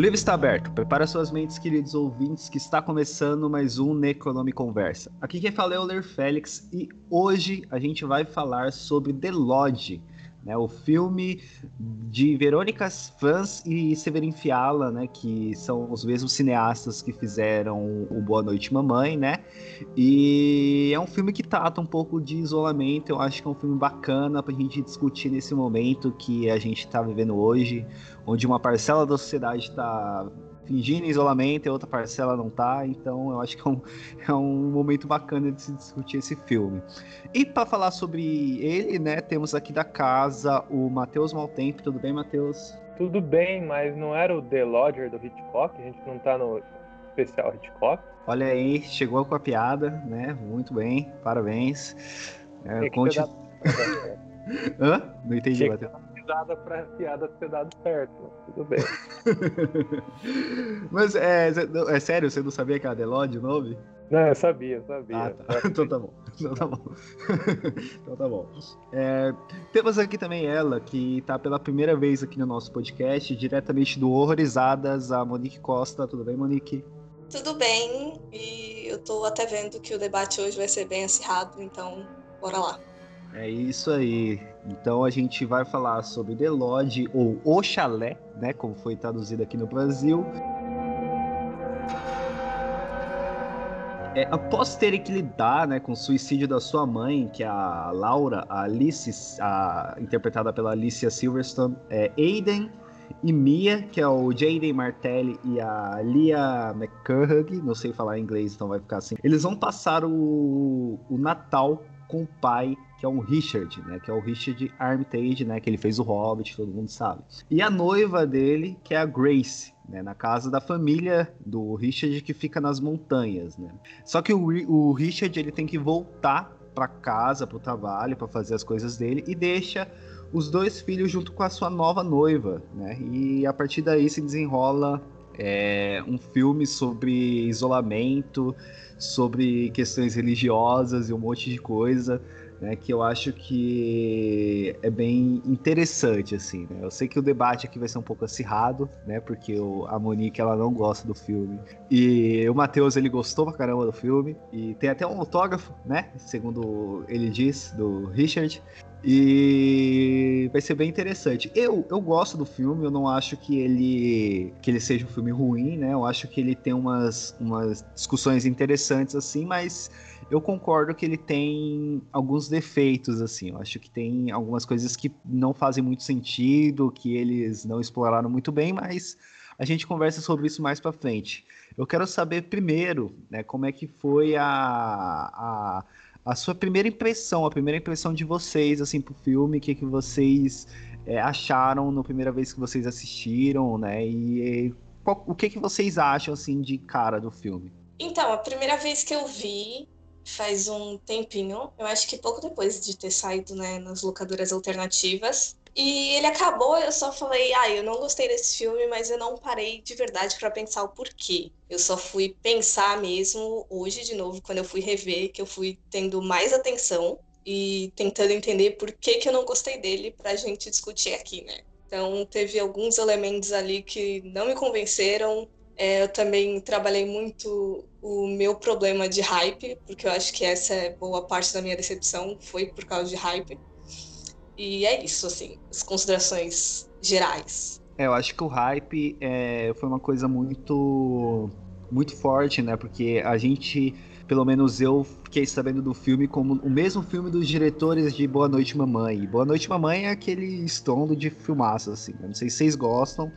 [0.00, 0.72] O livro está aberto.
[0.72, 5.12] Prepara suas mentes, queridos ouvintes, que está começando mais um Necronome Conversa.
[5.20, 9.30] Aqui quem fala é o Ler Félix e hoje a gente vai falar sobre The
[9.30, 10.02] Lodge,
[10.44, 11.42] né, o filme
[11.78, 18.20] de Verônica Fans e Severin Fiala, né, que são os mesmos cineastas que fizeram o
[18.22, 19.38] Boa Noite Mamãe, né?
[19.96, 23.10] E é um filme que trata um pouco de isolamento.
[23.10, 26.58] Eu acho que é um filme bacana para a gente discutir nesse momento que a
[26.58, 27.86] gente está vivendo hoje,
[28.26, 30.26] onde uma parcela da sociedade está
[30.70, 33.80] fingindo isolamento e a outra parcela não tá, então eu acho que é um,
[34.28, 36.80] é um momento bacana de se discutir esse filme.
[37.34, 41.82] E para falar sobre ele, né, temos aqui da casa o Matheus Maltempo.
[41.82, 42.78] Tudo bem, Matheus?
[42.96, 45.74] Tudo bem, mas não era o The Lodger do Hitchcock?
[45.80, 46.62] A gente não tá no
[47.08, 48.02] especial Hitchcock?
[48.26, 50.36] Olha aí, chegou com a piada, né?
[50.40, 52.38] Muito bem, parabéns.
[52.64, 53.18] É, conte...
[54.80, 55.14] Hã?
[55.24, 58.80] Não entendi, Matheus risada pra piada ter dado certo, mas tudo bem.
[60.90, 61.50] mas é,
[61.88, 63.76] é sério, você não sabia que era Delode o nome?
[64.10, 65.16] Não, eu sabia, eu sabia.
[65.16, 65.68] Ah, tá.
[65.68, 66.12] então tá bom.
[66.34, 66.94] Então tá bom.
[68.02, 68.50] então tá bom.
[68.92, 69.32] É,
[69.72, 74.10] temos aqui também ela, que tá pela primeira vez aqui no nosso podcast, diretamente do
[74.10, 76.08] Horrorizadas, a Monique Costa.
[76.08, 76.84] Tudo bem, Monique?
[77.30, 81.62] Tudo bem, e eu tô até vendo que o debate hoje vai ser bem acirrado,
[81.62, 82.04] então
[82.40, 82.80] bora lá.
[83.34, 84.40] É isso aí.
[84.66, 89.42] Então a gente vai falar sobre The Lodge ou O Chalé, né, como foi traduzido
[89.42, 90.24] aqui no Brasil.
[94.14, 97.92] É, após terem que lidar né, com o suicídio da sua mãe, que é a
[97.92, 102.68] Laura, a Alice, a, interpretada pela Alicia Silverstone, é, Aiden
[103.22, 108.54] e Mia, que é o Jaden Martelli e a Lia McCurhug, não sei falar inglês,
[108.54, 109.14] então vai ficar assim.
[109.22, 113.98] Eles vão passar o, o Natal com o pai que é um Richard, né?
[113.98, 115.58] Que é o Richard Armitage, né?
[115.58, 117.22] Que ele fez o Hobbit, todo mundo sabe.
[117.50, 122.20] E a noiva dele, que é a Grace, né, na casa da família do Richard
[122.20, 123.72] que fica nas montanhas, né?
[124.04, 128.28] Só que o, o Richard ele tem que voltar para casa, para o trabalho, para
[128.28, 129.90] fazer as coisas dele e deixa
[130.30, 132.98] os dois filhos junto com a sua nova noiva, né?
[133.00, 135.02] E a partir daí se desenrola
[135.38, 138.54] é, um filme sobre isolamento,
[138.98, 142.20] sobre questões religiosas e um monte de coisa
[142.60, 146.80] né, que eu acho que é bem interessante, assim, né?
[146.82, 149.98] Eu sei que o debate aqui vai ser um pouco acirrado, né, porque o, a
[149.98, 151.58] Monique, ela não gosta do filme,
[151.90, 156.10] e o Matheus, ele gostou pra caramba do filme, e tem até um autógrafo, né,
[156.18, 158.62] segundo ele diz, do Richard,
[159.02, 161.50] e vai ser bem interessante.
[161.54, 165.30] Eu, eu gosto do filme, eu não acho que ele que ele seja um filme
[165.30, 165.92] ruim, né?
[165.92, 169.90] Eu acho que ele tem umas, umas discussões interessantes assim, mas
[170.30, 173.50] eu concordo que ele tem alguns defeitos, assim.
[173.50, 178.30] Eu acho que tem algumas coisas que não fazem muito sentido, que eles não exploraram
[178.30, 179.18] muito bem, mas
[179.58, 181.44] a gente conversa sobre isso mais para frente.
[181.76, 185.84] Eu quero saber primeiro, né, como é que foi a, a,
[186.24, 189.84] a sua primeira impressão, a primeira impressão de vocês, assim, pro filme, o que, que
[189.84, 190.66] vocês
[191.06, 195.98] é, acharam na primeira vez que vocês assistiram, né, e qual, o que, que vocês
[195.98, 197.72] acham, assim, de cara do filme?
[197.98, 199.86] Então, a primeira vez que eu vi,
[200.24, 205.56] faz um tempinho, eu acho que pouco depois de ter saído né, nas locadoras alternativas.
[205.74, 209.36] E ele acabou, eu só falei, ah, eu não gostei desse filme, mas eu não
[209.36, 211.52] parei de verdade para pensar o porquê.
[211.68, 215.78] Eu só fui pensar mesmo hoje de novo, quando eu fui rever, que eu fui
[215.88, 220.68] tendo mais atenção e tentando entender por que, que eu não gostei dele pra gente
[220.68, 221.60] discutir aqui, né?
[221.86, 225.48] Então teve alguns elementos ali que não me convenceram,
[225.80, 230.74] é, eu também trabalhei muito o meu problema de hype, porque eu acho que essa
[230.74, 233.58] é boa parte da minha decepção, foi por causa de hype.
[234.58, 237.80] E é isso, assim, as considerações gerais.
[237.96, 241.48] É, eu acho que o hype é, foi uma coisa muito,
[241.90, 242.76] muito forte, né?
[242.76, 243.94] Porque a gente,
[244.28, 248.50] pelo menos eu, fiquei sabendo do filme como o mesmo filme dos diretores de Boa
[248.50, 249.26] Noite Mamãe.
[249.26, 252.12] Boa Noite Mamãe é aquele estrondo de filmaço, assim.
[252.20, 253.32] Eu não sei se vocês gostam,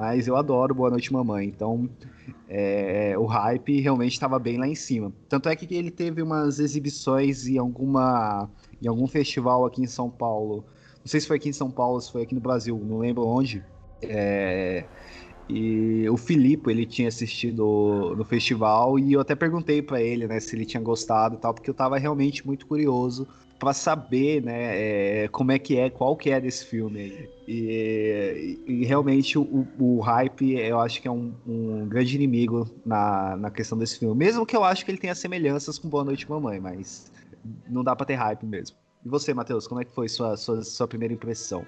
[0.00, 1.86] mas eu adoro Boa Noite Mamãe, então
[2.48, 5.12] é, o hype realmente estava bem lá em cima.
[5.28, 8.48] Tanto é que ele teve umas exibições em alguma
[8.80, 10.64] em algum festival aqui em São Paulo.
[11.00, 13.26] Não sei se foi aqui em São Paulo, se foi aqui no Brasil, não lembro
[13.26, 13.62] onde.
[14.00, 14.86] É,
[15.46, 20.40] e o Filipe, ele tinha assistido no festival e eu até perguntei para ele, né,
[20.40, 23.28] se ele tinha gostado e tal, porque eu tava realmente muito curioso
[23.60, 27.28] para saber, né, é, como é que é, qual que é desse filme.
[27.46, 33.36] E, e realmente o, o, hype, eu acho que é um, um, grande inimigo na,
[33.36, 34.16] na questão desse filme.
[34.16, 37.12] Mesmo que eu acho que ele tenha semelhanças com Boa Noite Mamãe, mas
[37.68, 38.78] não dá para ter hype mesmo.
[39.04, 41.64] E você, Matheus, como é que foi sua, sua, sua primeira impressão?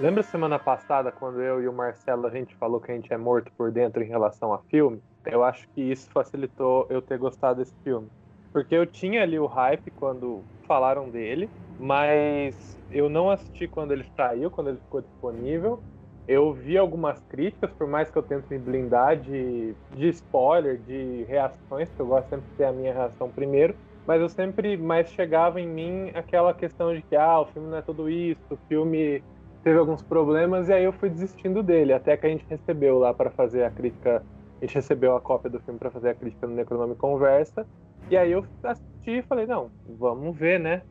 [0.00, 3.16] Lembra semana passada quando eu e o Marcelo a gente falou que a gente é
[3.16, 5.00] morto por dentro em relação a filme?
[5.24, 8.08] Eu acho que isso facilitou eu ter gostado desse filme.
[8.52, 11.48] Porque eu tinha ali o hype quando falaram dele,
[11.78, 15.80] mas eu não assisti quando ele saiu, quando ele ficou disponível.
[16.28, 21.24] Eu vi algumas críticas, por mais que eu tente me blindar de, de spoiler, de
[21.28, 23.76] reações, que eu gosto sempre de ter a minha reação primeiro,
[24.06, 27.76] mas eu sempre mais chegava em mim aquela questão de que ah, o filme não
[27.76, 29.22] é tudo isso, o filme
[29.62, 33.12] teve alguns problemas, e aí eu fui desistindo dele, até que a gente recebeu lá
[33.12, 34.22] para fazer a crítica,
[34.60, 37.66] a gente recebeu a cópia do filme para fazer a crítica no Necronome Conversa,
[38.10, 40.82] e aí eu assisti e falei, não, vamos ver, né?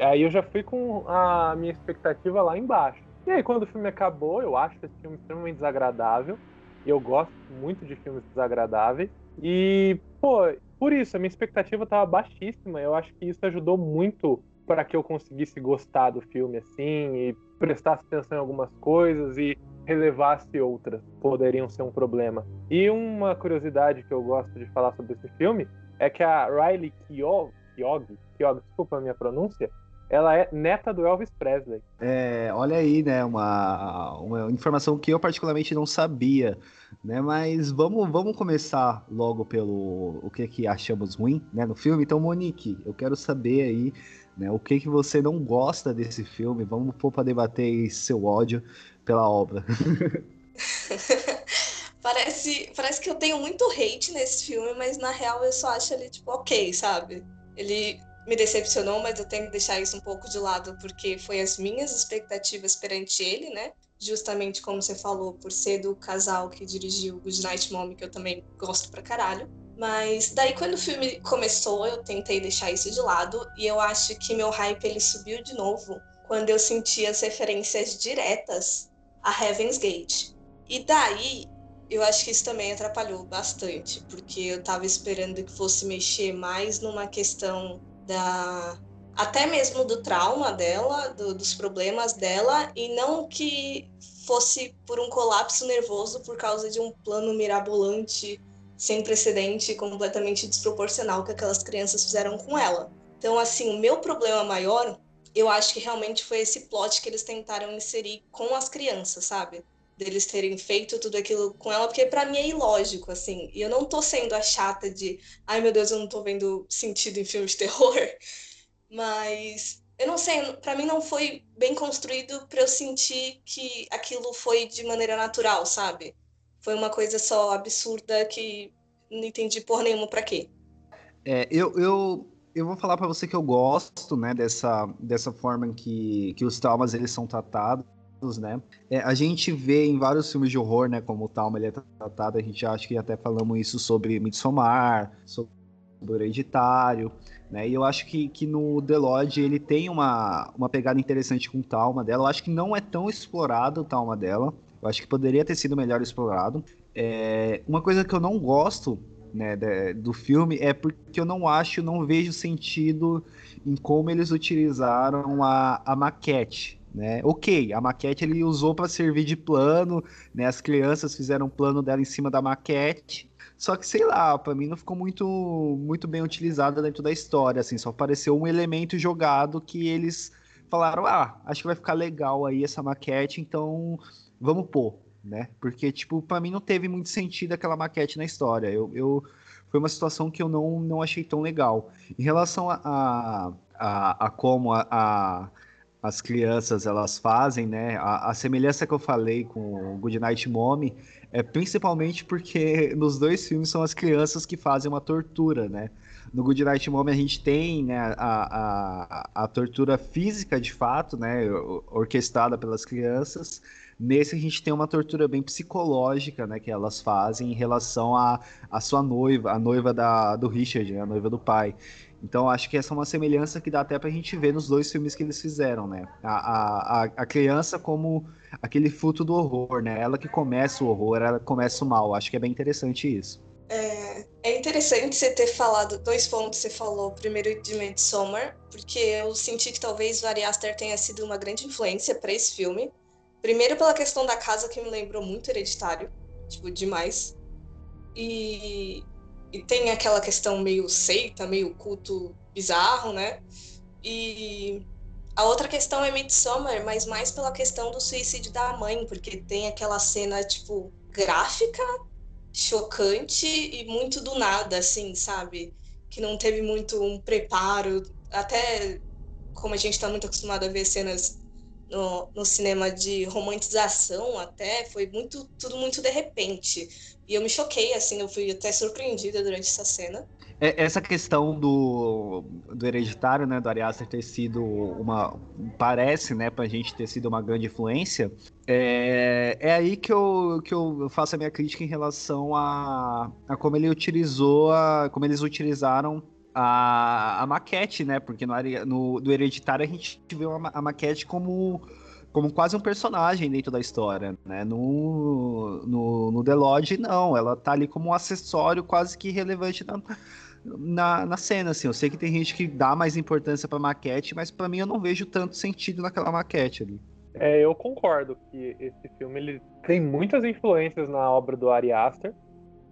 [0.00, 3.02] Aí eu já fui com a minha expectativa lá embaixo.
[3.26, 6.38] E aí, quando o filme acabou, eu acho esse filme extremamente desagradável.
[6.84, 9.10] E eu gosto muito de filmes desagradáveis.
[9.42, 10.40] E, pô,
[10.78, 12.80] por isso, a minha expectativa estava baixíssima.
[12.80, 17.36] Eu acho que isso ajudou muito para que eu conseguisse gostar do filme assim e
[17.58, 19.56] prestasse atenção em algumas coisas e
[19.86, 22.44] relevasse outras poderiam ser um problema.
[22.70, 25.66] E uma curiosidade que eu gosto de falar sobre esse filme
[25.98, 28.04] é que a Riley Keough, Keough,
[28.36, 29.70] Keough desculpa a minha pronúncia,
[30.10, 31.82] ela é neta do Elvis Presley.
[32.00, 36.58] É, olha aí, né, uma, uma informação que eu particularmente não sabia,
[37.02, 42.04] né, mas vamos, vamos começar logo pelo o que que achamos ruim, né, no filme.
[42.04, 43.92] Então, Monique, eu quero saber aí,
[44.36, 46.64] né, o que que você não gosta desse filme.
[46.64, 48.62] Vamos pôr para debater seu ódio
[49.04, 49.64] pela obra.
[52.04, 55.94] parece, parece que eu tenho muito hate nesse filme, mas na real eu só acho
[55.94, 57.24] ele tipo ok, sabe?
[57.56, 61.40] Ele me decepcionou, mas eu tenho que deixar isso um pouco de lado, porque foi
[61.40, 63.72] as minhas expectativas perante ele, né?
[63.98, 68.10] Justamente como você falou, por ser do casal que dirigiu Good Night Mommy, que eu
[68.10, 69.48] também gosto pra caralho.
[69.78, 74.14] Mas daí quando o filme começou, eu tentei deixar isso de lado e eu acho
[74.18, 75.98] que meu hype ele subiu de novo
[76.28, 78.90] quando eu senti as referências diretas
[79.22, 80.34] a Heaven's Gate.
[80.68, 81.53] E daí
[81.94, 86.80] eu acho que isso também atrapalhou bastante, porque eu tava esperando que fosse mexer mais
[86.80, 88.78] numa questão da
[89.16, 93.88] até mesmo do trauma dela, do, dos problemas dela, e não que
[94.26, 98.40] fosse por um colapso nervoso por causa de um plano mirabolante
[98.76, 102.90] sem precedente, completamente desproporcional que aquelas crianças fizeram com ela.
[103.18, 104.98] Então, assim, o meu problema maior,
[105.34, 109.64] eu acho que realmente foi esse plot que eles tentaram inserir com as crianças, sabe?
[109.96, 113.50] Deles terem feito tudo aquilo com ela, porque para mim é ilógico, assim.
[113.52, 116.66] E eu não tô sendo a chata de, ai meu Deus, eu não tô vendo
[116.68, 117.96] sentido em filmes de terror.
[118.90, 124.32] Mas eu não sei, para mim não foi bem construído para eu sentir que aquilo
[124.32, 126.14] foi de maneira natural, sabe?
[126.60, 128.72] Foi uma coisa só absurda que
[129.10, 130.48] não entendi por nenhuma para quê.
[131.24, 135.72] É, eu, eu, eu vou falar para você que eu gosto, né, dessa, dessa forma
[135.72, 137.93] que, que os traumas eles são tratados
[138.38, 138.60] né?
[138.90, 141.70] É, a gente vê em vários filmes de horror, né, como o Talma ele é
[141.70, 145.50] tratado, a gente acha que até falamos isso sobre Midsommar, sobre
[146.06, 147.10] o Hereditário,
[147.50, 147.68] né?
[147.68, 151.60] E eu acho que, que no The Lodge ele tem uma, uma pegada interessante com
[151.60, 152.24] o Talma dela.
[152.24, 154.52] Eu acho que não é tão explorado o Talma dela.
[154.82, 156.64] Eu acho que poderia ter sido melhor explorado.
[156.94, 158.98] É, uma coisa que eu não gosto
[159.32, 163.24] né, de, do filme é porque eu não acho, não vejo sentido
[163.66, 167.20] em como eles utilizaram a, a maquete né?
[167.24, 170.02] Ok, a maquete ele usou para servir de plano,
[170.34, 170.46] né?
[170.46, 173.30] As crianças fizeram um plano dela em cima da maquete.
[173.58, 175.26] Só que sei lá, para mim não ficou muito
[175.80, 180.30] muito bem utilizada dentro da história, assim, só apareceu um elemento jogado que eles
[180.70, 183.98] falaram: "Ah, acho que vai ficar legal aí essa maquete, então
[184.40, 185.48] vamos pôr", né?
[185.60, 188.68] Porque tipo, para mim não teve muito sentido aquela maquete na história.
[188.68, 189.22] Eu, eu
[189.68, 191.90] foi uma situação que eu não, não achei tão legal.
[192.18, 195.50] Em relação a, a, a, a como a, a
[196.04, 197.96] as crianças elas fazem, né?
[197.96, 200.92] A, a, semelhança que eu falei com o Goodnight Mommy
[201.32, 205.88] é principalmente porque nos dois filmes são as crianças que fazem uma tortura, né?
[206.32, 211.50] No Goodnight Mommy a gente tem né, a, a, a tortura física de fato, né?
[211.90, 213.62] Orquestrada pelas crianças.
[213.98, 216.60] Nesse a gente tem uma tortura bem psicológica, né?
[216.60, 218.34] Que elas fazem em relação à
[218.70, 221.74] a, a, sua noiva, a noiva da, do Richard, né, a noiva do pai.
[222.24, 224.90] Então acho que essa é uma semelhança que dá até pra gente ver nos dois
[224.90, 226.06] filmes que eles fizeram, né?
[226.22, 228.26] A, a, a criança como
[228.62, 230.00] aquele fruto do horror, né?
[230.00, 232.14] Ela que começa o horror, ela começa o mal.
[232.14, 233.42] Acho que é bem interessante isso.
[233.68, 237.10] É, é interessante você ter falado dois pontos que você falou.
[237.12, 242.14] Primeiro de Midsommar, porque eu senti que talvez Ari Aster tenha sido uma grande influência
[242.14, 242.90] para esse filme.
[243.42, 246.10] Primeiro pela questão da casa que me lembrou muito Hereditário,
[246.48, 247.36] tipo demais.
[248.16, 249.04] E
[249.54, 253.40] e tem aquela questão meio seita, meio culto bizarro, né?
[254.02, 254.84] E
[255.36, 259.68] a outra questão é Midsommar, mas mais pela questão do suicídio da mãe, porque tem
[259.68, 261.84] aquela cena, tipo, gráfica,
[262.52, 265.72] chocante e muito do nada, assim, sabe?
[266.10, 269.00] Que não teve muito um preparo, até
[269.52, 271.38] como a gente está muito acostumado a ver cenas
[271.90, 276.88] no, no cinema de romantização até, foi muito tudo muito de repente.
[277.26, 280.26] E eu me choquei, assim, eu fui até surpreendida durante essa cena.
[280.60, 285.36] É, essa questão do, do hereditário, né, do Ari Aster ter sido uma.
[285.78, 288.30] Parece, né, pra gente ter sido uma grande influência.
[288.66, 293.56] É, é aí que eu, que eu faço a minha crítica em relação a, a
[293.56, 296.22] como ele utilizou, a, como eles utilizaram
[296.54, 298.20] a, a maquete, né?
[298.20, 298.54] Porque no,
[298.86, 301.82] no, do Hereditário a gente vê uma, a maquete como,
[302.32, 304.64] como quase um personagem dentro da história, né?
[304.64, 307.36] No, no, no The Lodge, não.
[307.36, 310.00] Ela tá ali como um acessório quase que relevante na,
[310.64, 311.88] na, na cena, assim.
[311.88, 314.86] Eu sei que tem gente que dá mais importância pra maquete, mas para mim eu
[314.86, 317.00] não vejo tanto sentido naquela maquete ali.
[317.34, 322.32] É, eu concordo que esse filme ele tem muitas influências na obra do Ari Aster,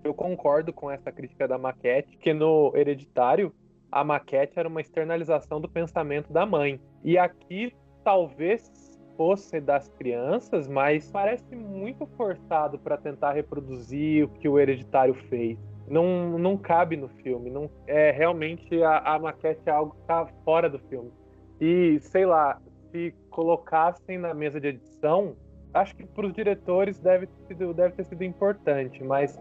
[0.05, 3.53] eu concordo com essa crítica da maquete, que no Hereditário
[3.91, 6.81] a maquete era uma externalização do pensamento da mãe.
[7.05, 8.71] E aqui talvez
[9.17, 15.59] fosse das crianças, mas parece muito forçado para tentar reproduzir o que o Hereditário fez.
[15.87, 20.27] Não, não cabe no filme, não é realmente a, a maquete é algo que está
[20.45, 21.13] fora do filme.
[21.61, 25.37] E sei lá, se colocassem na mesa de edição,
[25.75, 27.29] acho que para os diretores deve
[27.75, 29.39] deve ter sido importante, mas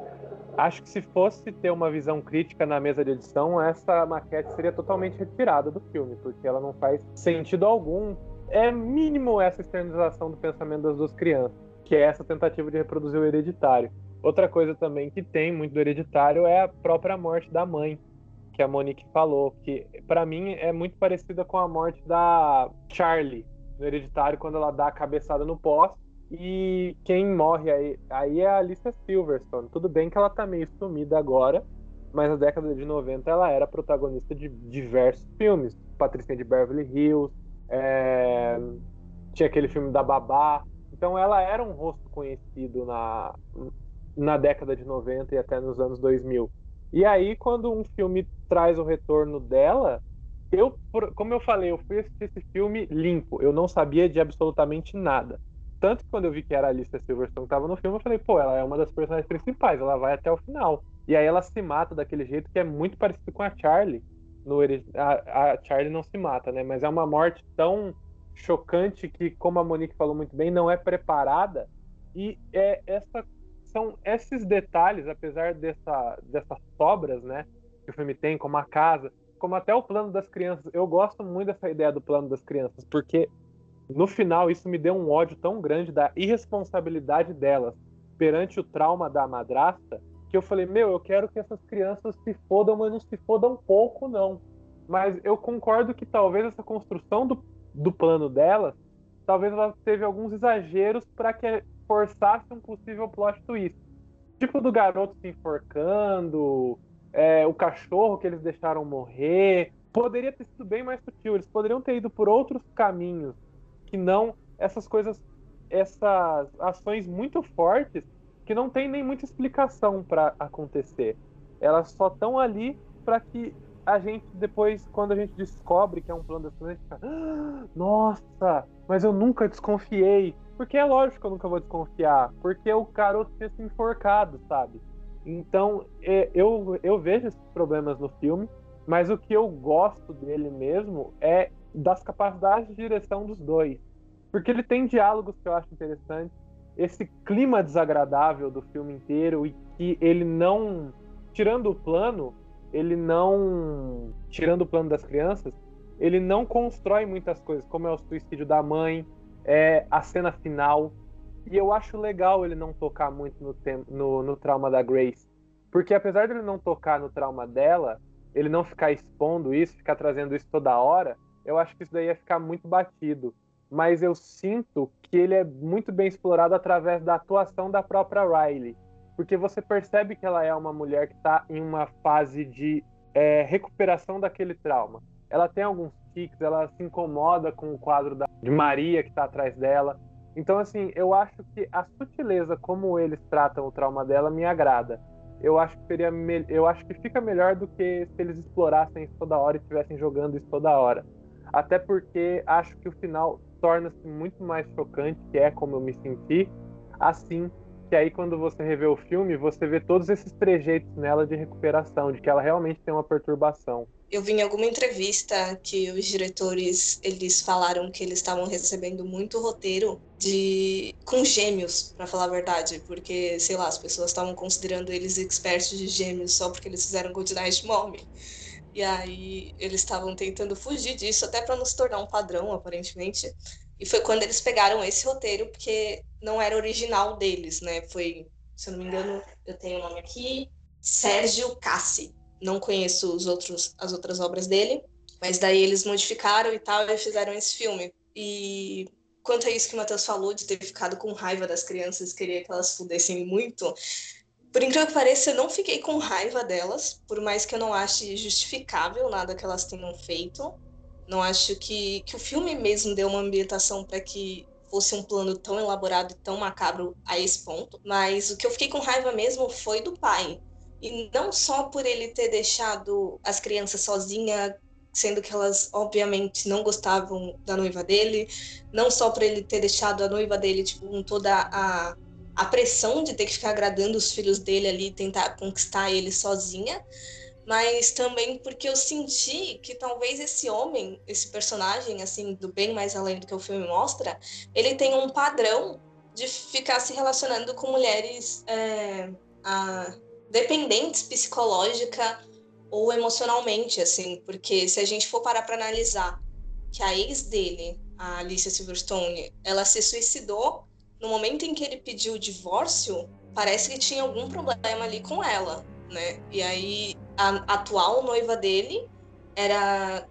[0.58, 4.72] acho que se fosse ter uma visão crítica na mesa de edição, essa maquete seria
[4.72, 8.16] totalmente retirada do filme, porque ela não faz sentido algum.
[8.50, 13.20] É mínimo essa externalização do pensamento das duas crianças, que é essa tentativa de reproduzir
[13.20, 13.92] o hereditário.
[14.22, 17.98] Outra coisa também que tem muito do hereditário é a própria morte da mãe,
[18.54, 23.46] que a Monique falou, que para mim é muito parecida com a morte da Charlie
[23.80, 25.98] no hereditário, quando ela dá a cabeçada no poste
[26.32, 29.70] e quem morre aí, aí é a Alicia Silverstone.
[29.70, 31.62] Tudo bem que ela tá meio sumida agora,
[32.14, 35.76] mas na década de 90 ela era protagonista de diversos filmes.
[35.98, 37.34] Patricinha de Beverly Hills,
[37.70, 38.58] é...
[39.34, 40.64] tinha aquele filme da Babá.
[40.94, 43.36] Então ela era um rosto conhecido na,
[44.16, 46.50] na década de 90 e até nos anos 2000.
[46.94, 50.02] E aí, quando um filme traz o retorno dela,
[50.52, 50.78] eu,
[51.16, 53.42] como eu falei, eu fui assistir esse filme limpo.
[53.42, 55.40] Eu não sabia de absolutamente nada.
[55.82, 58.02] Tanto que quando eu vi que era a Alicia Silverstone que tava no filme, eu
[58.02, 60.84] falei, pô, ela é uma das personagens principais, ela vai até o final.
[61.08, 64.04] E aí ela se mata daquele jeito que é muito parecido com a Charlie.
[64.46, 66.62] No, a, a Charlie não se mata, né?
[66.62, 67.96] Mas é uma morte tão
[68.36, 71.68] chocante que, como a Monique falou muito bem, não é preparada.
[72.16, 73.26] E é essa,
[73.66, 77.44] são esses detalhes, apesar dessa, dessas sobras, né?
[77.86, 80.72] Que o filme tem, como a casa, como até o plano das crianças.
[80.72, 83.28] Eu gosto muito dessa ideia do plano das crianças, porque
[83.96, 87.76] no final, isso me deu um ódio tão grande da irresponsabilidade delas
[88.18, 92.34] perante o trauma da madrasta, que eu falei, meu, eu quero que essas crianças se
[92.48, 94.40] fodam, mas não se fodam pouco, não.
[94.88, 97.44] Mas eu concordo que talvez essa construção do,
[97.74, 98.76] do plano delas,
[99.26, 103.78] talvez ela teve alguns exageros para que forçasse um possível plot twist.
[104.40, 106.80] Tipo do garoto se enforcando,
[107.12, 109.74] é, o cachorro que eles deixaram morrer.
[109.92, 111.36] Poderia ter sido bem mais sutil.
[111.36, 113.36] Eles poderiam ter ido por outros caminhos
[113.92, 115.22] que não essas coisas,
[115.70, 118.04] essas ações muito fortes
[118.46, 121.18] que não tem nem muita explicação para acontecer.
[121.60, 123.54] Elas só estão ali para que
[123.86, 127.00] a gente depois, quando a gente descobre que é um plano da a gente fica,
[127.02, 130.34] ah, nossa, mas eu nunca desconfiei.
[130.56, 134.80] Porque é lógico que eu nunca vou desconfiar, porque o garoto tinha se enforcado, sabe?
[135.26, 138.48] Então, é, eu, eu vejo esses problemas no filme,
[138.88, 143.80] mas o que eu gosto dele mesmo é das capacidades de direção dos dois.
[144.32, 146.36] Porque ele tem diálogos que eu acho interessantes,
[146.78, 150.94] esse clima desagradável do filme inteiro e que ele não.
[151.34, 152.34] Tirando o plano,
[152.72, 154.14] ele não.
[154.30, 155.54] Tirando o plano das crianças,
[156.00, 159.06] ele não constrói muitas coisas, como é o suicídio da mãe,
[159.44, 160.94] é a cena final.
[161.50, 163.56] E eu acho legal ele não tocar muito no,
[163.90, 165.30] no, no trauma da Grace.
[165.72, 168.00] Porque apesar de ele não tocar no trauma dela,
[168.34, 172.08] ele não ficar expondo isso, ficar trazendo isso toda hora, eu acho que isso daí
[172.08, 173.34] ia ficar muito batido.
[173.70, 178.76] Mas eu sinto que ele é muito bem explorado através da atuação da própria Riley.
[179.16, 182.84] Porque você percebe que ela é uma mulher que está em uma fase de
[183.14, 185.02] é, recuperação daquele trauma.
[185.30, 189.24] Ela tem alguns tics, ela se incomoda com o quadro da, de Maria que está
[189.24, 190.00] atrás dela.
[190.36, 195.00] Então, assim, eu acho que a sutileza como eles tratam o trauma dela me agrada.
[195.42, 196.12] Eu acho que seria
[196.50, 199.98] eu acho que fica melhor do que se eles explorassem isso toda hora e estivessem
[199.98, 201.06] jogando isso toda hora.
[201.54, 205.94] Até porque acho que o final torna-se muito mais chocante, que é como eu me
[205.94, 206.50] senti,
[207.00, 207.50] assim
[207.92, 212.10] que aí quando você revê o filme, você vê todos esses trejeitos nela de recuperação,
[212.10, 213.86] de que ela realmente tem uma perturbação.
[214.10, 219.42] Eu vi em alguma entrevista que os diretores eles falaram que eles estavam recebendo muito
[219.42, 224.90] roteiro de com gêmeos, para falar a verdade, porque sei lá, as pessoas estavam considerando
[224.90, 228.00] eles expertos de gêmeos só porque eles fizeram Good Night Mommy.
[228.74, 233.32] E aí eles estavam tentando fugir disso até para não se tornar um padrão, aparentemente.
[233.80, 237.82] E foi quando eles pegaram esse roteiro, porque não era original deles, né?
[237.90, 240.50] Foi, se eu não me engano, eu tenho o nome aqui,
[240.80, 242.14] Sérgio Cassi.
[242.42, 244.82] Não conheço os outros, as outras obras dele,
[245.20, 247.94] mas daí eles modificaram e tal e fizeram esse filme.
[248.16, 248.88] E
[249.24, 252.44] quanto a isso que o Matheus falou, de ter ficado com raiva das crianças, queria
[252.44, 253.74] que elas fudessem muito,
[254.52, 257.74] por incrível que pareça, eu não fiquei com raiva delas, por mais que eu não
[257.74, 260.54] ache justificável nada que elas tenham feito.
[261.08, 265.38] Não acho que, que o filme mesmo deu uma ambientação para que fosse um plano
[265.38, 267.80] tão elaborado e tão macabro a esse ponto.
[267.86, 270.40] Mas o que eu fiquei com raiva mesmo foi do pai.
[270.82, 274.54] E não só por ele ter deixado as crianças sozinhas,
[274.92, 278.28] sendo que elas obviamente não gostavam da noiva dele,
[278.74, 281.96] não só por ele ter deixado a noiva dele tipo, com toda a,
[282.42, 286.84] a pressão de ter que ficar agradando os filhos dele ali, tentar conquistar ele sozinha,
[287.46, 292.96] mas também porque eu senti que talvez esse homem, esse personagem, assim, do bem mais
[292.96, 294.20] além do que o filme mostra,
[294.56, 295.80] ele tem um padrão
[296.16, 299.12] de ficar se relacionando com mulheres é,
[299.44, 299.96] a,
[300.32, 302.26] dependentes psicológica
[302.72, 306.20] ou emocionalmente, assim, porque se a gente for parar para analisar
[306.72, 310.71] que a ex dele, a Alicia Silverstone, ela se suicidou
[311.02, 315.24] no momento em que ele pediu o divórcio, parece que tinha algum problema ali com
[315.24, 316.22] ela, né?
[316.32, 318.88] E aí a atual noiva dele
[319.36, 320.08] era,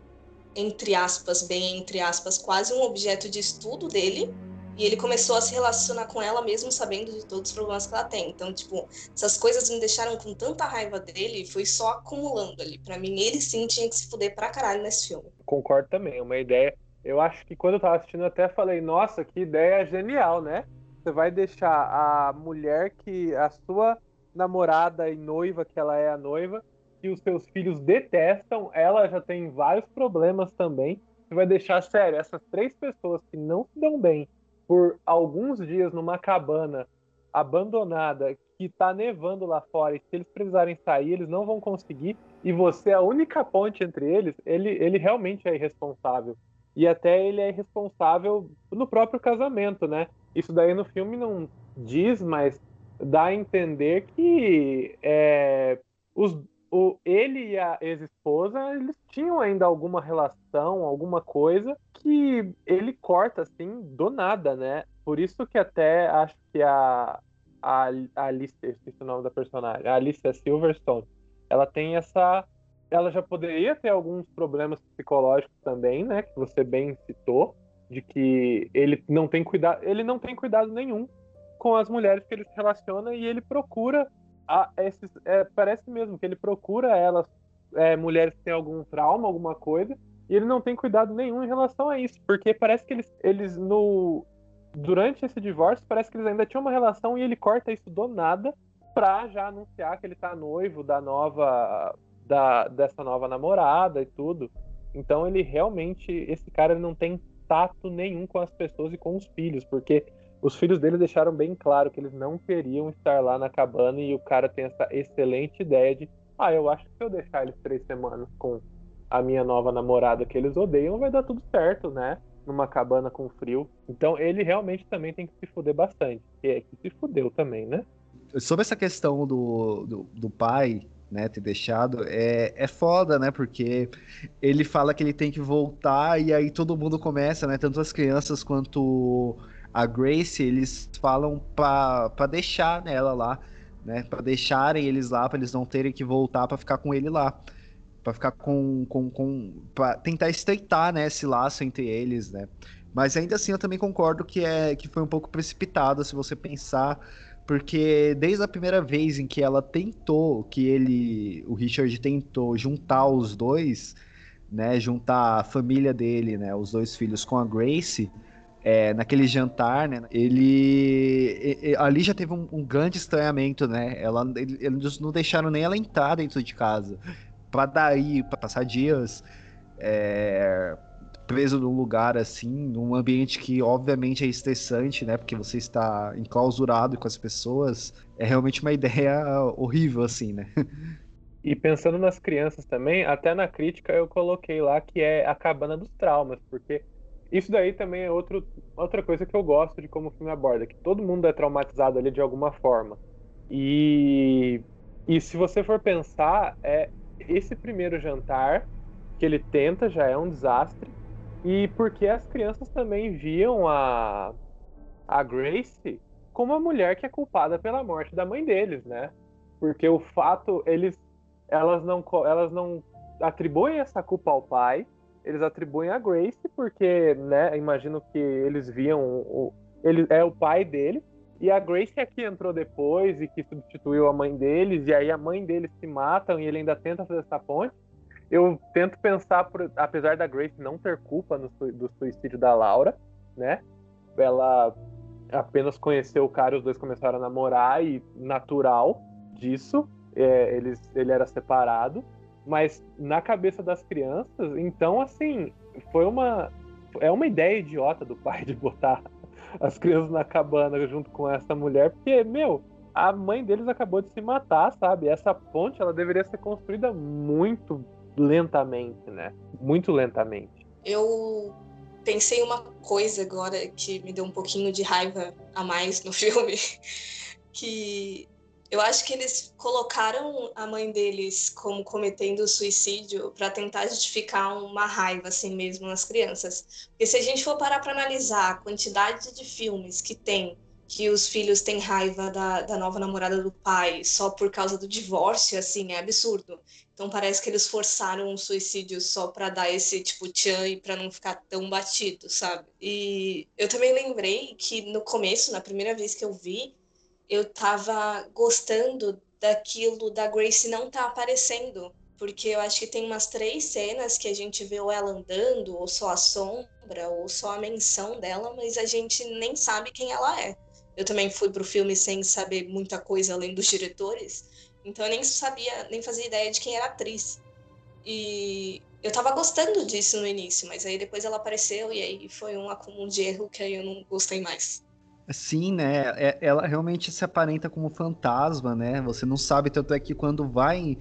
[0.56, 4.34] entre aspas, bem entre aspas, quase um objeto de estudo dele.
[4.76, 7.94] E ele começou a se relacionar com ela mesmo sabendo de todos os problemas que
[7.94, 8.30] ela tem.
[8.30, 12.78] Então, tipo, essas coisas me deixaram com tanta raiva dele, foi só acumulando ali.
[12.78, 15.28] Para mim, ele sim tinha que se fuder pra caralho nesse filme.
[15.44, 16.74] Concordo também, uma ideia.
[17.04, 20.64] Eu acho que quando eu tava assistindo, eu até falei, nossa, que ideia genial, né?
[21.02, 23.96] Você vai deixar a mulher que a sua
[24.34, 26.62] namorada e noiva, que ela é a noiva,
[27.00, 31.00] que os seus filhos detestam, ela já tem vários problemas também.
[31.26, 34.28] Você vai deixar, sério, essas três pessoas que não se dão bem
[34.68, 36.86] por alguns dias numa cabana
[37.32, 42.16] abandonada, que tá nevando lá fora, e se eles precisarem sair, eles não vão conseguir,
[42.44, 46.36] e você é a única ponte entre eles, ele, ele realmente é irresponsável.
[46.76, 50.08] E até ele é irresponsável no próprio casamento, né?
[50.34, 52.60] Isso daí no filme não diz, mas
[52.98, 55.78] dá a entender que é,
[56.14, 56.38] os,
[56.70, 63.42] o, ele e a ex-esposa, eles tinham ainda alguma relação, alguma coisa que ele corta
[63.42, 64.84] assim do nada, né?
[65.04, 67.18] Por isso que até acho que a,
[67.60, 71.06] a, a Alice, esqueci o nome da personagem, a Alicia Silverstone,
[71.48, 72.44] ela tem essa.
[72.90, 76.22] Ela já poderia ter alguns problemas psicológicos também, né?
[76.22, 77.54] Que você bem citou,
[77.90, 81.08] de que ele não tem cuidado, ele não tem cuidado nenhum
[81.58, 84.06] com as mulheres que ele se relaciona e ele procura
[84.46, 87.26] a, esses, é, parece mesmo que ele procura elas,
[87.74, 89.96] é, mulheres que têm algum trauma, alguma coisa,
[90.28, 93.56] e ele não tem cuidado nenhum em relação a isso, porque parece que eles, eles
[93.56, 94.24] no
[94.72, 98.06] durante esse divórcio, parece que eles ainda tinham uma relação e ele corta isso do
[98.06, 98.54] nada
[98.94, 101.92] pra já anunciar que ele tá noivo da nova
[102.24, 104.48] da, dessa nova namorada e tudo.
[104.94, 109.26] Então ele realmente, esse cara não tem tato nenhum com as pessoas e com os
[109.34, 110.06] filhos, porque
[110.40, 114.14] os filhos dele deixaram bem claro que eles não queriam estar lá na cabana e
[114.14, 116.08] o cara tem essa excelente ideia de
[116.38, 118.60] ah, eu acho que se eu deixar eles três semanas com
[119.10, 122.18] a minha nova namorada que eles odeiam, vai dar tudo certo, né?
[122.46, 123.68] Numa cabana com frio.
[123.88, 126.22] Então ele realmente também tem que se fuder bastante.
[126.44, 127.84] E é que se fudeu também, né?
[128.38, 133.30] Sobre essa questão do, do, do pai, né, ter deixado, é, é foda, né?
[133.30, 133.90] Porque
[134.40, 137.58] ele fala que ele tem que voltar e aí todo mundo começa, né?
[137.58, 139.38] Tanto as crianças quanto
[139.72, 143.40] a Grace, eles falam para deixar ela lá,
[143.84, 144.04] né?
[144.04, 147.42] Para deixarem eles lá, para eles não terem que voltar para ficar com ele lá.
[148.02, 148.86] para ficar com.
[148.86, 152.48] com, com pra tentar estreitar né, esse laço entre eles, né?
[152.92, 156.34] Mas ainda assim eu também concordo que, é, que foi um pouco precipitado se você
[156.34, 156.98] pensar.
[157.50, 163.08] Porque desde a primeira vez em que ela tentou, que ele, o Richard tentou juntar
[163.08, 163.96] os dois,
[164.48, 168.08] né, juntar a família dele, né, os dois filhos com a Grace,
[168.62, 170.00] é, naquele jantar, né?
[170.12, 171.74] Ele.
[171.76, 174.00] Ali já teve um, um grande estranhamento, né?
[174.00, 177.00] Ela, eles não deixaram nem ela entrar dentro de casa.
[177.50, 179.24] Pra daí, pra passar dias.
[179.76, 180.78] É,
[181.30, 185.16] preso num lugar assim, num ambiente que obviamente é estressante, né?
[185.16, 189.24] Porque você está enclausurado com as pessoas, é realmente uma ideia
[189.56, 190.52] horrível, assim, né?
[191.42, 195.76] E pensando nas crianças também, até na crítica eu coloquei lá que é a cabana
[195.76, 196.84] dos traumas, porque
[197.32, 200.66] isso daí também é outro, outra coisa que eu gosto de como o filme aborda,
[200.66, 202.98] que todo mundo é traumatizado ali de alguma forma.
[203.48, 204.62] E,
[205.06, 208.68] e se você for pensar, é esse primeiro jantar
[209.18, 210.94] que ele tenta já é um desastre.
[211.44, 214.34] E porque as crianças também viam a,
[215.08, 216.00] a Grace
[216.32, 219.10] como a mulher que é culpada pela morte da mãe deles, né?
[219.58, 220.98] Porque o fato, eles,
[221.48, 222.82] elas não, elas não
[223.20, 224.86] atribuem essa culpa ao pai,
[225.24, 230.64] eles atribuem a Grace porque, né, imagino que eles viam o, ele é o pai
[230.64, 231.02] dele
[231.40, 235.10] e a Grace é que entrou depois e que substituiu a mãe deles e aí
[235.10, 237.74] a mãe deles se matam e ele ainda tenta fazer essa ponte.
[238.30, 242.96] Eu tento pensar, por, apesar da Grace não ter culpa no, do suicídio da Laura,
[243.36, 243.60] né?
[244.16, 244.74] Ela
[245.32, 249.00] apenas conheceu o cara, os dois começaram a namorar e natural
[249.34, 252.04] disso, é, eles, ele era separado
[252.46, 255.52] mas na cabeça das crianças, então assim,
[255.92, 256.50] foi uma
[256.98, 259.02] é uma ideia idiota do pai de botar
[259.60, 262.62] as crianças na cabana junto com essa mulher, porque meu,
[262.94, 265.08] a mãe deles acabou de se matar, sabe?
[265.08, 267.84] Essa ponte ela deveria ser construída muito
[268.16, 269.32] lentamente, né?
[269.60, 270.66] Muito lentamente.
[270.84, 271.54] Eu
[272.04, 276.58] pensei uma coisa agora que me deu um pouquinho de raiva a mais no filme,
[277.52, 278.28] que
[278.70, 284.86] eu acho que eles colocaram a mãe deles como cometendo suicídio para tentar justificar uma
[284.86, 286.88] raiva assim mesmo nas crianças.
[286.90, 290.56] Porque se a gente for parar para analisar a quantidade de filmes que tem
[290.90, 294.88] que os filhos têm raiva da, da nova namorada do pai só por causa do
[294.88, 296.58] divórcio, assim, é absurdo.
[297.00, 300.96] Então parece que eles forçaram um suicídio só para dar esse tipo tchan e para
[300.96, 302.68] não ficar tão batido, sabe?
[302.78, 306.74] E eu também lembrei que no começo, na primeira vez que eu vi,
[307.26, 311.90] eu tava gostando daquilo da Grace não tá aparecendo.
[312.18, 315.78] Porque eu acho que tem umas três cenas que a gente vê ou ela andando,
[315.78, 320.12] ou só a sombra, ou só a menção dela, mas a gente nem sabe quem
[320.12, 320.54] ela é.
[320.94, 324.44] Eu também fui pro filme sem saber muita coisa além dos diretores,
[324.84, 327.40] então eu nem sabia, nem fazia ideia de quem era a atriz.
[328.04, 332.56] E eu tava gostando disso no início, mas aí depois ela apareceu e aí foi
[332.56, 334.82] um acúmulo de erro que aí eu não gostei mais.
[335.32, 336.08] Sim, né?
[336.16, 339.00] É, ela realmente se aparenta como fantasma, né?
[339.02, 340.96] Você não sabe, tanto é que quando vai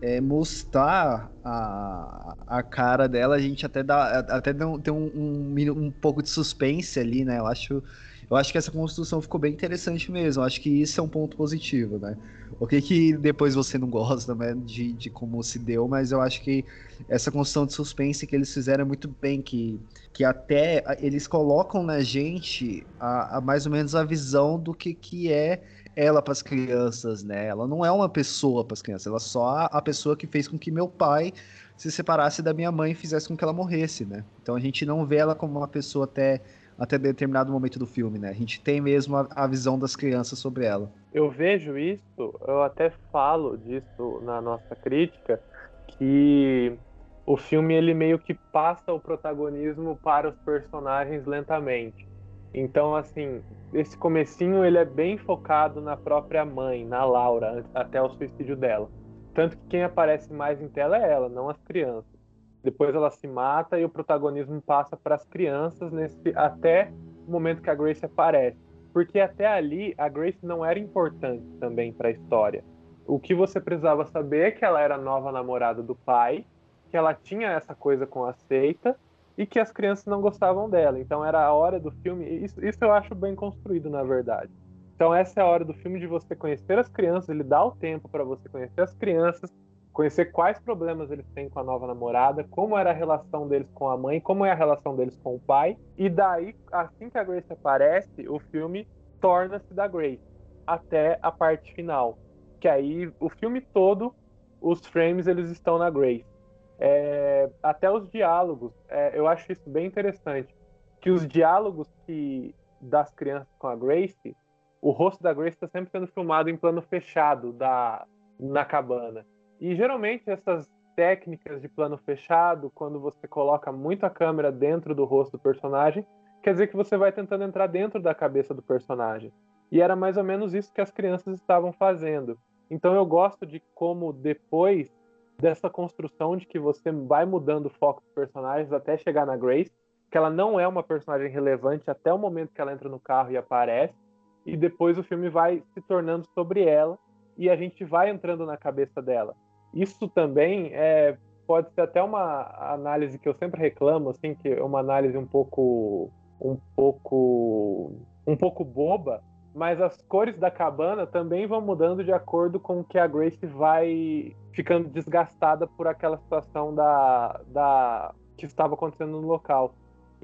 [0.00, 5.92] é, mostrar a, a cara dela, a gente até dá até tem um, um, um,
[5.92, 7.38] pouco de suspense ali, né?
[7.38, 7.82] Eu acho,
[8.28, 10.42] eu acho que essa construção ficou bem interessante mesmo.
[10.42, 12.16] Eu acho que isso é um ponto positivo, né?
[12.58, 16.20] O que que depois você não gosta né, de, de como se deu, mas eu
[16.20, 16.64] acho que
[17.08, 19.80] essa construção de suspense que eles fizeram é muito bem, que,
[20.12, 24.94] que até eles colocam na gente a, a mais ou menos a visão do que,
[24.94, 25.62] que é
[25.94, 27.46] ela para as crianças, né?
[27.46, 30.48] Ela não é uma pessoa para as crianças, ela é só a pessoa que fez
[30.48, 31.32] com que meu pai
[31.76, 34.24] se separasse da minha mãe e fizesse com que ela morresse, né?
[34.42, 36.42] Então a gente não vê ela como uma pessoa até
[36.78, 38.28] até determinado momento do filme, né?
[38.28, 40.90] A gente tem mesmo a, a, visão das crianças sobre ela.
[41.12, 45.40] Eu vejo isso, eu até falo disso na nossa crítica,
[45.86, 46.76] que
[47.24, 52.06] o filme ele meio que passa o protagonismo para os personagens lentamente.
[52.54, 58.10] Então, assim, esse comecinho ele é bem focado na própria mãe, na Laura, até o
[58.10, 58.88] suicídio dela.
[59.34, 62.15] Tanto que quem aparece mais em tela é ela, não as crianças.
[62.66, 66.92] Depois ela se mata e o protagonismo passa para as crianças nesse até
[67.24, 68.58] o momento que a Grace aparece.
[68.92, 72.64] Porque até ali a Grace não era importante também para a história.
[73.06, 76.44] O que você precisava saber é que ela era nova namorada do pai,
[76.90, 78.98] que ela tinha essa coisa com a seita
[79.38, 80.98] e que as crianças não gostavam dela.
[80.98, 82.24] Então era a hora do filme.
[82.24, 84.50] Isso, isso eu acho bem construído, na verdade.
[84.96, 87.70] Então essa é a hora do filme de você conhecer as crianças, ele dá o
[87.70, 89.54] tempo para você conhecer as crianças,
[89.96, 93.88] conhecer quais problemas eles têm com a nova namorada, como era a relação deles com
[93.88, 95.78] a mãe, como é a relação deles com o pai.
[95.96, 98.86] E daí, assim que a Grace aparece, o filme
[99.22, 100.20] torna-se da Grace
[100.66, 102.18] até a parte final.
[102.60, 104.14] Que aí o filme todo,
[104.60, 106.26] os frames eles estão na Grace.
[106.78, 110.54] É, até os diálogos, é, eu acho isso bem interessante.
[111.00, 114.36] Que os diálogos que das crianças com a Grace,
[114.82, 118.06] o rosto da Grace está sempre sendo filmado em plano fechado da
[118.38, 119.24] na cabana.
[119.60, 125.04] E geralmente essas técnicas de plano fechado, quando você coloca muito a câmera dentro do
[125.04, 126.06] rosto do personagem,
[126.42, 129.32] quer dizer que você vai tentando entrar dentro da cabeça do personagem.
[129.70, 132.38] E era mais ou menos isso que as crianças estavam fazendo.
[132.70, 134.90] Então eu gosto de como depois
[135.38, 139.70] dessa construção de que você vai mudando o foco dos personagens até chegar na Grace,
[140.10, 143.30] que ela não é uma personagem relevante até o momento que ela entra no carro
[143.30, 143.94] e aparece,
[144.46, 146.98] e depois o filme vai se tornando sobre ela
[147.36, 149.34] e a gente vai entrando na cabeça dela.
[149.74, 154.62] Isso também é, pode ser até uma análise que eu sempre reclamo, assim, que é
[154.62, 157.92] uma análise um pouco um pouco
[158.26, 159.22] um pouco boba,
[159.54, 164.36] mas as cores da cabana também vão mudando de acordo com que a Grace vai
[164.52, 169.74] ficando desgastada por aquela situação da, da que estava acontecendo no local.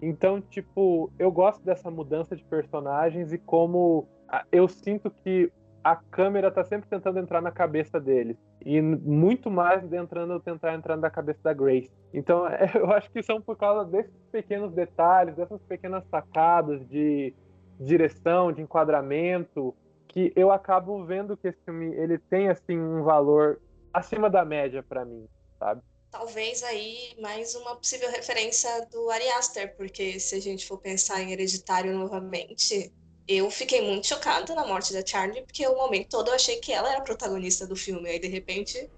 [0.01, 4.07] Então, tipo, eu gosto dessa mudança de personagens e como
[4.51, 5.51] eu sinto que
[5.85, 8.37] a câmera tá sempre tentando entrar na cabeça deles.
[8.65, 11.91] E muito mais entrando, tentar entrar na cabeça da Grace.
[12.15, 17.35] Então, eu acho que são por causa desses pequenos detalhes, dessas pequenas sacadas de
[17.81, 19.75] direção, de enquadramento,
[20.09, 23.61] que eu acabo vendo que esse filme ele tem assim um valor
[23.93, 25.27] acima da média para mim,
[25.59, 25.83] sabe?
[26.11, 31.23] Talvez aí mais uma possível referência do Ari Aster, porque se a gente for pensar
[31.23, 32.93] em Hereditário novamente,
[33.27, 36.73] eu fiquei muito chocada na morte da Charlie, porque o momento todo eu achei que
[36.73, 38.09] ela era a protagonista do filme.
[38.09, 38.91] Aí, de repente,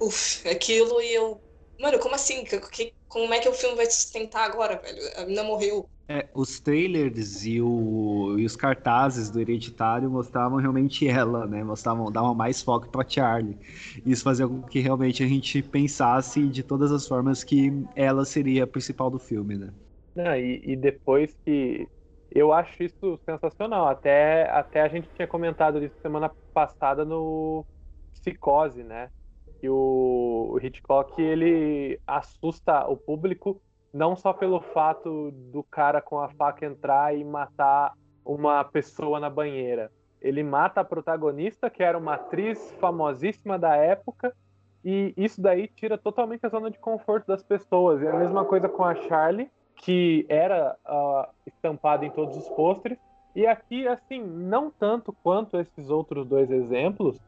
[0.00, 1.40] uff, aquilo e eu.
[1.80, 2.44] Mano, como assim?
[2.44, 5.00] Que, como é que o filme vai sustentar agora, velho?
[5.16, 5.88] A menina morreu.
[6.08, 11.62] É, os trailers e, o, e, os cartazes do Hereditário mostravam realmente ela, né?
[11.62, 13.56] Mostravam, davam mais foco pra Charlie.
[14.04, 18.64] Isso fazia com que realmente a gente pensasse de todas as formas que ela seria
[18.64, 19.72] a principal do filme, né?
[20.16, 21.86] Não, e, e depois que
[22.30, 23.88] eu acho isso sensacional.
[23.88, 27.64] Até, até a gente tinha comentado isso semana passada no
[28.12, 29.10] Psicose, né?
[29.60, 33.60] Que o, o Hitchcock ele assusta o público
[33.92, 39.28] não só pelo fato do cara com a faca entrar e matar uma pessoa na
[39.28, 39.90] banheira.
[40.20, 44.34] Ele mata a protagonista, que era uma atriz famosíssima da época,
[44.84, 48.00] e isso daí tira totalmente a zona de conforto das pessoas.
[48.02, 52.98] E a mesma coisa com a Charlie, que era uh, estampada em todos os pôsteres.
[53.34, 57.18] E aqui, assim, não tanto quanto esses outros dois exemplos,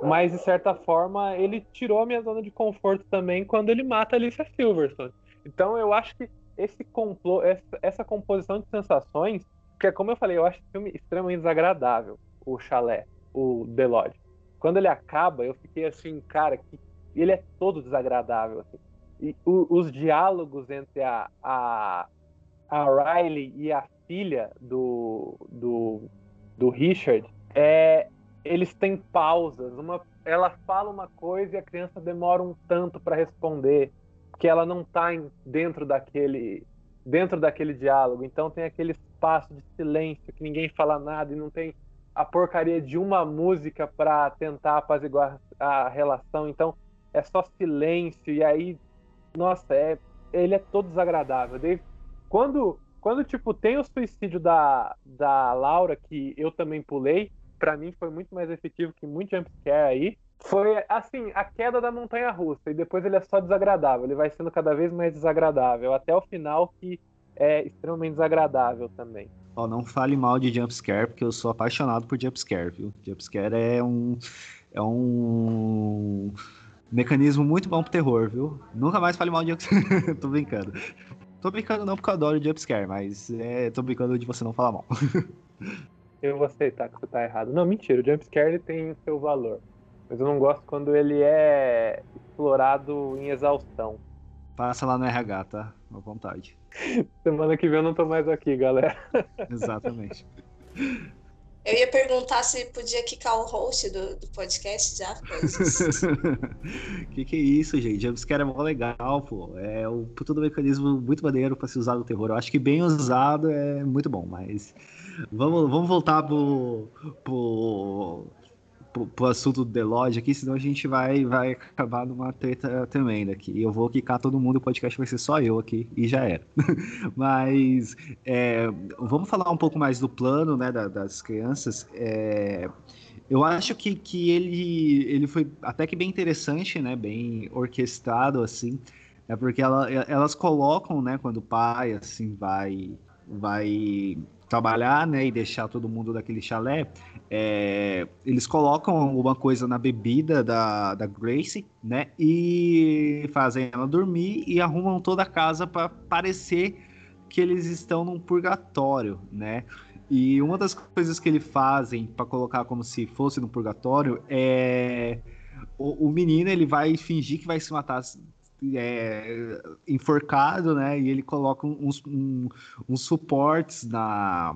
[0.00, 4.16] mas de certa forma ele tirou a minha zona de conforto também quando ele mata
[4.16, 5.12] Alicia Silverstone.
[5.46, 9.44] Então eu acho que esse complô, essa, essa composição de sensações,
[9.78, 13.86] que é como eu falei, eu acho o filme extremamente desagradável, o Chalé, o The
[13.86, 14.20] Lodge.
[14.58, 16.78] Quando ele acaba, eu fiquei assim, cara, que
[17.14, 18.60] ele é todo desagradável.
[18.60, 18.78] Assim.
[19.22, 22.08] E o, os diálogos entre a, a,
[22.68, 26.02] a Riley e a filha do, do,
[26.58, 28.08] do Richard, é,
[28.44, 29.78] eles têm pausas.
[29.78, 33.92] Uma, ela fala uma coisa e a criança demora um tanto para responder,
[34.28, 35.10] porque ela não está
[35.46, 36.66] dentro daquele
[37.04, 38.24] dentro daquele diálogo.
[38.24, 41.74] Então tem aquele espaço de silêncio que ninguém fala nada e não tem
[42.14, 46.48] a porcaria de uma música para tentar apaziguar a relação.
[46.48, 46.74] Então
[47.12, 48.78] é só silêncio e aí
[49.36, 49.98] nossa, é,
[50.32, 51.58] ele é todo desagradável.
[52.28, 57.92] quando, quando, tipo, tem o suicídio da, da Laura, que eu também pulei, para mim
[57.98, 60.18] foi muito mais efetivo que muito jumpscare aí.
[60.38, 64.28] Foi, assim, a queda da montanha russa, e depois ele é só desagradável, ele vai
[64.30, 66.98] sendo cada vez mais desagradável, até o final que
[67.36, 69.28] é extremamente desagradável também.
[69.54, 72.92] Ó, oh, não fale mal de jumpscare, porque eu sou apaixonado por jumpscare, viu?
[73.04, 74.18] Jumpscare é um.
[74.72, 76.32] É um
[76.92, 78.60] Mecanismo muito bom pro terror, viu?
[78.74, 80.14] Nunca mais fale mal de jumpscare.
[80.20, 80.72] tô brincando.
[81.40, 84.72] Tô brincando não porque eu adoro jumpscare, mas é, tô brincando de você não falar
[84.72, 84.86] mal.
[86.20, 87.50] eu vou aceitar que você tá errado.
[87.50, 89.62] Não, mentira, o jumpscare tem o seu valor.
[90.06, 93.98] Mas eu não gosto quando ele é explorado em exaustão.
[94.54, 95.74] Passa lá no RH, tá?
[95.90, 96.58] À vontade.
[97.26, 98.94] Semana que vem eu não tô mais aqui, galera.
[99.50, 100.26] Exatamente.
[101.64, 105.14] Eu ia perguntar se podia quicar o host do, do podcast já.
[107.14, 108.02] que que é isso, gente?
[108.02, 109.56] Jumpscare é mó legal, pô.
[109.56, 112.30] É um puto do mecanismo muito maneiro pra se usar no terror.
[112.30, 114.74] Eu acho que bem usado é muito bom, mas...
[115.30, 116.88] Vamos, vamos voltar pro,
[117.22, 118.26] pro
[118.92, 122.86] pro, pro assunto do The Lodge aqui, senão a gente vai, vai acabar numa treta
[122.86, 123.60] tremenda aqui.
[123.60, 126.42] Eu vou quicar todo mundo, o podcast vai ser só eu aqui, e já era.
[127.16, 131.88] Mas é, vamos falar um pouco mais do plano né, da, das crianças.
[131.94, 132.68] É,
[133.30, 136.94] eu acho que, que ele, ele foi até que bem interessante, né?
[136.94, 138.78] Bem orquestrado, assim.
[139.28, 142.90] É porque ela, elas colocam, né, quando o pai, assim, vai,
[143.26, 144.18] vai
[144.52, 146.86] trabalhar, né, e deixar todo mundo daquele chalé,
[147.30, 152.08] é, eles colocam alguma coisa na bebida da, da Grace, né?
[152.18, 156.76] E fazem ela dormir e arrumam toda a casa para parecer
[157.30, 159.64] que eles estão num purgatório, né?
[160.10, 165.20] E uma das coisas que eles fazem para colocar como se fosse no purgatório é
[165.78, 168.02] o, o menino ele vai fingir que vai se matar
[168.74, 170.98] é, enforcado, né?
[170.98, 172.48] E ele coloca uns, um,
[172.88, 174.54] uns suportes na,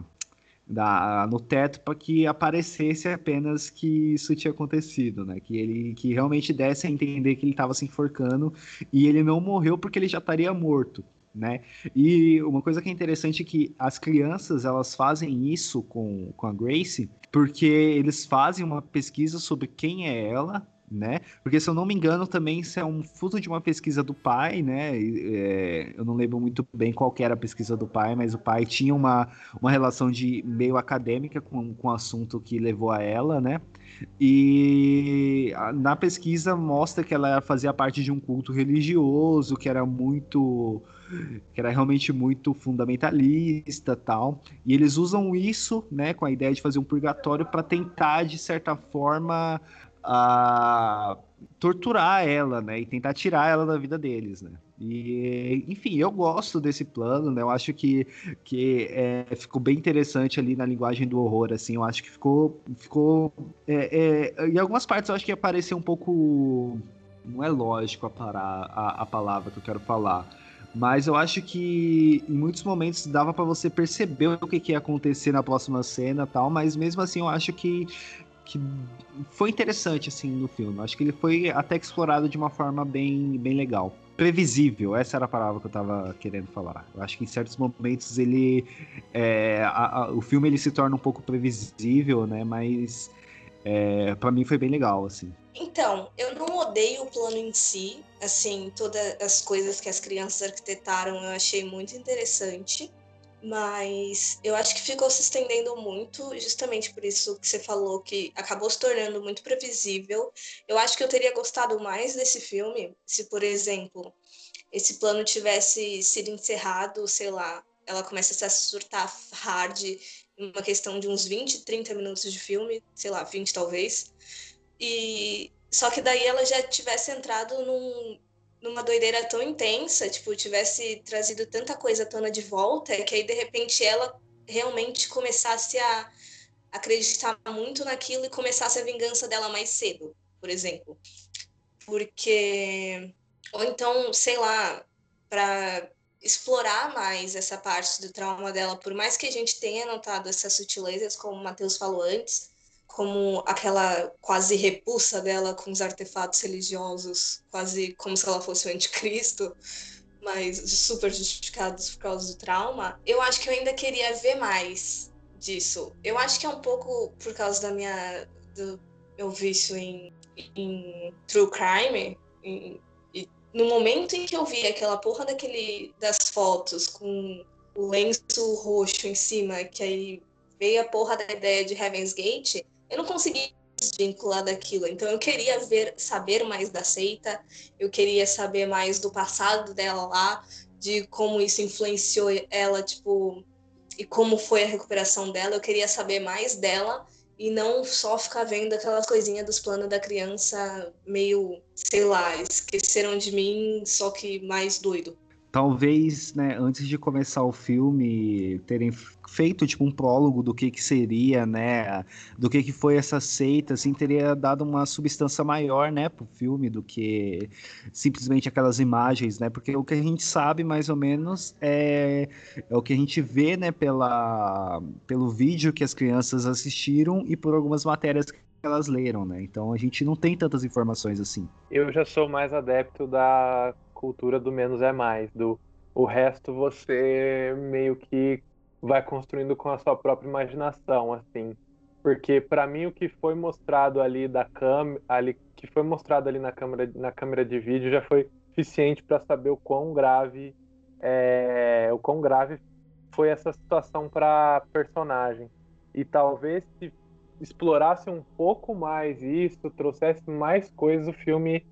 [1.31, 5.41] no teto para que aparecesse apenas que isso tinha acontecido, né?
[5.41, 8.53] Que ele que realmente desse a entender que ele estava se enforcando
[8.93, 11.05] e ele não morreu porque ele já estaria morto.
[11.35, 11.61] Né?
[11.95, 16.47] E uma coisa que é interessante é que as crianças elas fazem isso com, com
[16.47, 21.21] a Grace porque eles fazem uma pesquisa sobre quem é ela, né?
[21.43, 24.15] Porque se eu não me engano, também isso é um fruto de uma pesquisa do
[24.15, 24.97] pai, né?
[24.97, 28.65] É, eu não lembro muito bem qual era a pesquisa do pai, mas o pai
[28.65, 29.29] tinha uma,
[29.61, 33.61] uma relação de meio acadêmica com, com o assunto que levou a ela, né?
[34.21, 40.83] E na pesquisa mostra que ela fazia parte de um culto religioso, que era muito
[41.55, 44.43] que era realmente muito fundamentalista tal.
[44.65, 48.39] E eles usam isso, né, com a ideia de fazer um purgatório para tentar de
[48.39, 49.61] certa forma
[50.07, 51.19] a
[51.59, 54.53] torturar ela, né, e tentar tirar ela da vida deles, né.
[54.79, 57.41] E, enfim, eu gosto desse plano, né?
[57.41, 58.07] Eu acho que,
[58.45, 61.77] que é, ficou bem interessante ali na linguagem do horror, assim.
[61.77, 63.33] Eu acho que ficou, ficou,
[63.67, 66.79] é, é, em algumas partes eu acho que apareceu um pouco,
[67.25, 70.29] não é lógico a, parar, a, a palavra que eu quero falar,
[70.75, 74.79] mas eu acho que em muitos momentos dava para você perceber o que, que ia
[74.79, 76.51] acontecer na próxima cena, tal.
[76.51, 77.87] Mas mesmo assim, eu acho que
[78.47, 78.61] que
[79.33, 80.81] foi interessante assim no filme.
[80.81, 83.95] Acho que ele foi até explorado de uma forma bem, bem legal.
[84.17, 86.89] Previsível, essa era a palavra que eu tava querendo falar.
[86.95, 88.65] Eu acho que em certos momentos ele.
[89.13, 92.45] É, a, a, o filme ele se torna um pouco previsível, né?
[92.45, 93.11] Mas
[93.65, 95.31] é, para mim foi bem legal, assim.
[95.55, 97.99] Então, eu não odeio o plano em si.
[98.23, 102.91] Assim, todas as coisas que as crianças arquitetaram eu achei muito interessante
[103.43, 108.33] mas eu acho que ficou se estendendo muito, justamente por isso que você falou, que
[108.35, 110.33] acabou se tornando muito previsível.
[110.67, 114.13] Eu acho que eu teria gostado mais desse filme se, por exemplo,
[114.73, 119.81] esse plano tivesse sido encerrado, sei lá, ela começa a surtar hard
[120.39, 124.13] em uma questão de uns 20, 30 minutos de filme, sei lá, 20 talvez.
[124.81, 128.19] E só que daí ela já tivesse entrado num,
[128.67, 133.23] numa doideira tão intensa, tipo, tivesse trazido tanta coisa à tona de volta, que aí
[133.23, 136.13] de repente ela realmente começasse a
[136.71, 140.99] acreditar muito naquilo e começasse a vingança dela mais cedo, por exemplo.
[141.85, 143.15] Porque
[143.53, 144.85] ou então, sei lá,
[145.29, 150.29] para explorar mais essa parte do trauma dela, por mais que a gente tenha notado
[150.29, 152.51] essas sutilezas, como o Matheus falou antes,
[152.87, 158.71] como aquela quase repulsa dela com os artefatos religiosos, quase como se ela fosse o
[158.73, 159.55] anticristo,
[160.23, 165.13] mas super justificados por causa do trauma, eu acho que eu ainda queria ver mais
[165.39, 165.93] disso.
[166.03, 168.81] Eu acho que é um pouco por causa da minha do
[169.17, 170.13] meu vício em,
[170.57, 172.81] em true crime, em,
[173.57, 177.43] no momento em que eu vi aquela porra daquele das fotos com
[177.75, 180.23] o lenço roxo em cima, que aí
[180.61, 182.57] veio a porra da ideia de Heaven's Gate,
[182.91, 184.87] eu não consegui desvincular daquilo.
[184.87, 187.41] Então eu queria ver, saber mais da seita,
[187.79, 190.45] eu queria saber mais do passado dela lá,
[190.79, 193.45] de como isso influenciou ela, tipo,
[193.99, 195.57] e como foi a recuperação dela.
[195.57, 197.07] Eu queria saber mais dela
[197.39, 203.19] e não só ficar vendo aquelas coisinhas dos planos da criança meio, sei lá, esqueceram
[203.19, 205.17] de mim, só que mais doido
[205.57, 208.93] talvez, né, antes de começar o filme, terem
[209.27, 212.05] feito tipo um prólogo do que que seria, né,
[212.37, 216.69] do que que foi essa seita, assim, teria dado uma substância maior, né, pro filme
[216.69, 217.49] do que
[217.91, 222.29] simplesmente aquelas imagens, né, porque o que a gente sabe mais ou menos é,
[222.69, 227.35] é o que a gente vê, né, pela, pelo vídeo que as crianças assistiram e
[227.35, 229.43] por algumas matérias que elas leram, né?
[229.43, 231.49] Então a gente não tem tantas informações assim.
[231.71, 235.59] Eu já sou mais adepto da cultura do menos é mais, do
[235.95, 238.43] o resto você meio que
[238.83, 241.57] vai construindo com a sua própria imaginação, assim.
[242.03, 246.39] Porque para mim o que foi mostrado ali da câmera, ali que foi mostrado ali
[246.39, 250.55] na câmera na câmera de vídeo já foi suficiente para saber o quão grave
[251.01, 252.61] é, o quão grave
[253.13, 255.51] foi essa situação para personagem.
[255.95, 256.93] E talvez se
[257.41, 261.65] explorasse um pouco mais isso, trouxesse mais coisas, o filme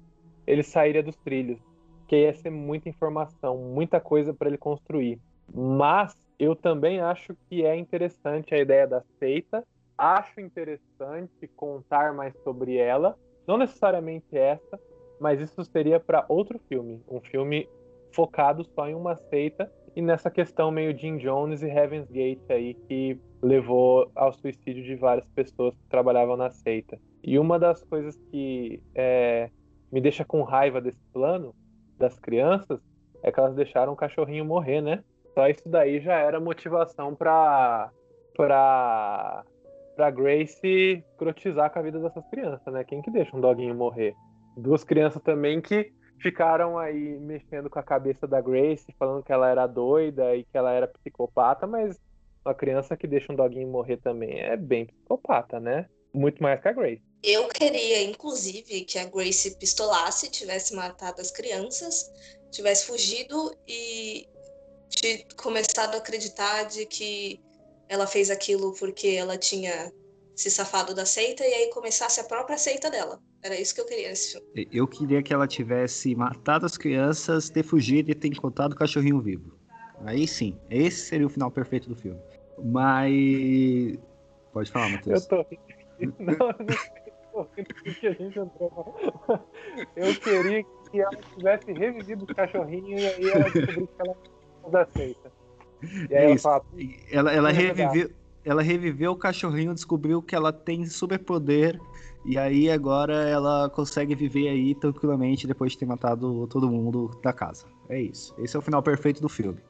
[0.46, 1.58] ele sairia dos trilhos
[2.06, 5.18] que ia ser muita informação, muita coisa para ele construir.
[5.52, 9.64] Mas eu também acho que é interessante a ideia da seita.
[9.96, 14.80] Acho interessante contar mais sobre ela, não necessariamente essa,
[15.20, 17.68] mas isso seria para outro filme, um filme
[18.12, 22.74] focado só em uma seita e nessa questão meio Jim Jones e Heaven's Gate aí
[22.74, 26.98] que levou ao suicídio de várias pessoas que trabalhavam na seita.
[27.22, 29.50] E uma das coisas que é,
[29.92, 31.54] me deixa com raiva desse plano
[32.04, 32.80] das crianças
[33.22, 35.02] é que elas deixaram o cachorrinho morrer, né?
[35.32, 37.90] Só isso daí já era motivação para
[38.36, 39.44] para
[39.96, 42.84] para Grace crotizar com a vida dessas crianças, né?
[42.84, 44.14] Quem que deixa um doguinho morrer?
[44.56, 49.48] Duas crianças também que ficaram aí mexendo com a cabeça da Grace, falando que ela
[49.48, 52.00] era doida e que ela era psicopata, mas
[52.44, 55.86] uma criança que deixa um doguinho morrer também é bem psicopata, né?
[56.12, 57.02] Muito mais que a Grace.
[57.26, 62.12] Eu queria, inclusive, que a Grace pistolasse, tivesse matado as crianças,
[62.50, 64.28] tivesse fugido e
[65.34, 67.40] começado a acreditar de que
[67.88, 69.90] ela fez aquilo porque ela tinha
[70.36, 73.18] se safado da seita e aí começasse a própria seita dela.
[73.42, 74.68] Era isso que eu queria nesse filme.
[74.70, 79.20] Eu queria que ela tivesse matado as crianças, ter fugido e ter encontrado o cachorrinho
[79.20, 79.58] vivo.
[80.04, 82.20] Aí sim, esse seria o final perfeito do filme.
[82.62, 83.98] Mas.
[84.52, 85.22] Pode falar, Matheus.
[85.22, 85.46] Eu tô.
[86.18, 86.93] Não, não
[88.00, 88.96] que a gente entrou.
[89.96, 94.16] Eu queria que ela tivesse revivido o cachorrinho e aí ela descobrisse que ela
[94.70, 95.32] da seita.
[96.10, 96.64] E aí é ela, fala,
[97.10, 98.10] ela, ela, reviveu,
[98.44, 101.78] ela reviveu o cachorrinho, descobriu que ela tem superpoder
[102.24, 107.32] e aí agora ela consegue viver aí tranquilamente depois de ter matado todo mundo da
[107.32, 107.66] casa.
[107.88, 108.34] É isso.
[108.38, 109.60] Esse é o final perfeito do filme.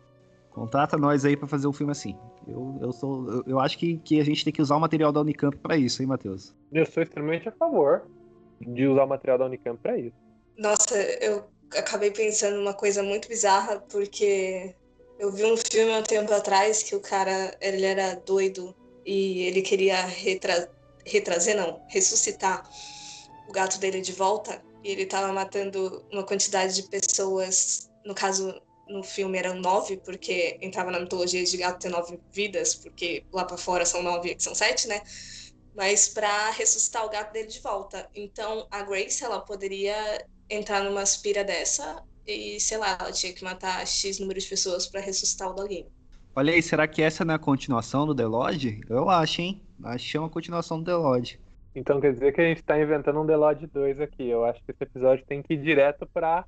[0.52, 2.16] Contrata nós aí para fazer um filme assim.
[2.46, 5.10] Eu, eu, sou, eu, eu, acho que, que a gente tem que usar o material
[5.12, 6.54] da Unicamp para isso, hein, Matheus?
[6.72, 8.06] Eu sou extremamente a favor
[8.60, 10.16] de usar o material da Unicamp para isso.
[10.56, 11.44] Nossa, eu
[11.76, 14.74] acabei pensando uma coisa muito bizarra, porque
[15.18, 18.74] eu vi um filme há um tempo atrás que o cara, ele era doido
[19.04, 20.70] e ele queria retra...
[21.04, 22.68] retrazer, não, ressuscitar
[23.48, 24.62] o gato dele de volta.
[24.82, 28.54] E ele tava matando uma quantidade de pessoas, no caso,
[28.88, 33.44] no filme eram nove, porque entrava na mitologia de gato ter nove vidas, porque lá
[33.44, 35.00] para fora são nove e aqui são sete, né?
[35.74, 38.08] Mas para ressuscitar o gato dele de volta.
[38.14, 39.94] Então a Grace, ela poderia
[40.48, 44.86] entrar numa aspira dessa e, sei lá, ela tinha que matar X número de pessoas
[44.86, 45.86] para ressuscitar o doguinho.
[46.36, 48.80] Olha aí, será que essa não é a continuação do The Lodge?
[48.88, 49.62] Eu acho, hein?
[49.84, 51.40] Acho que é uma continuação do The Lodge.
[51.74, 54.28] Então quer dizer que a gente tá inventando um The Lodge 2 aqui.
[54.28, 56.44] Eu acho que esse episódio tem que ir direto pra.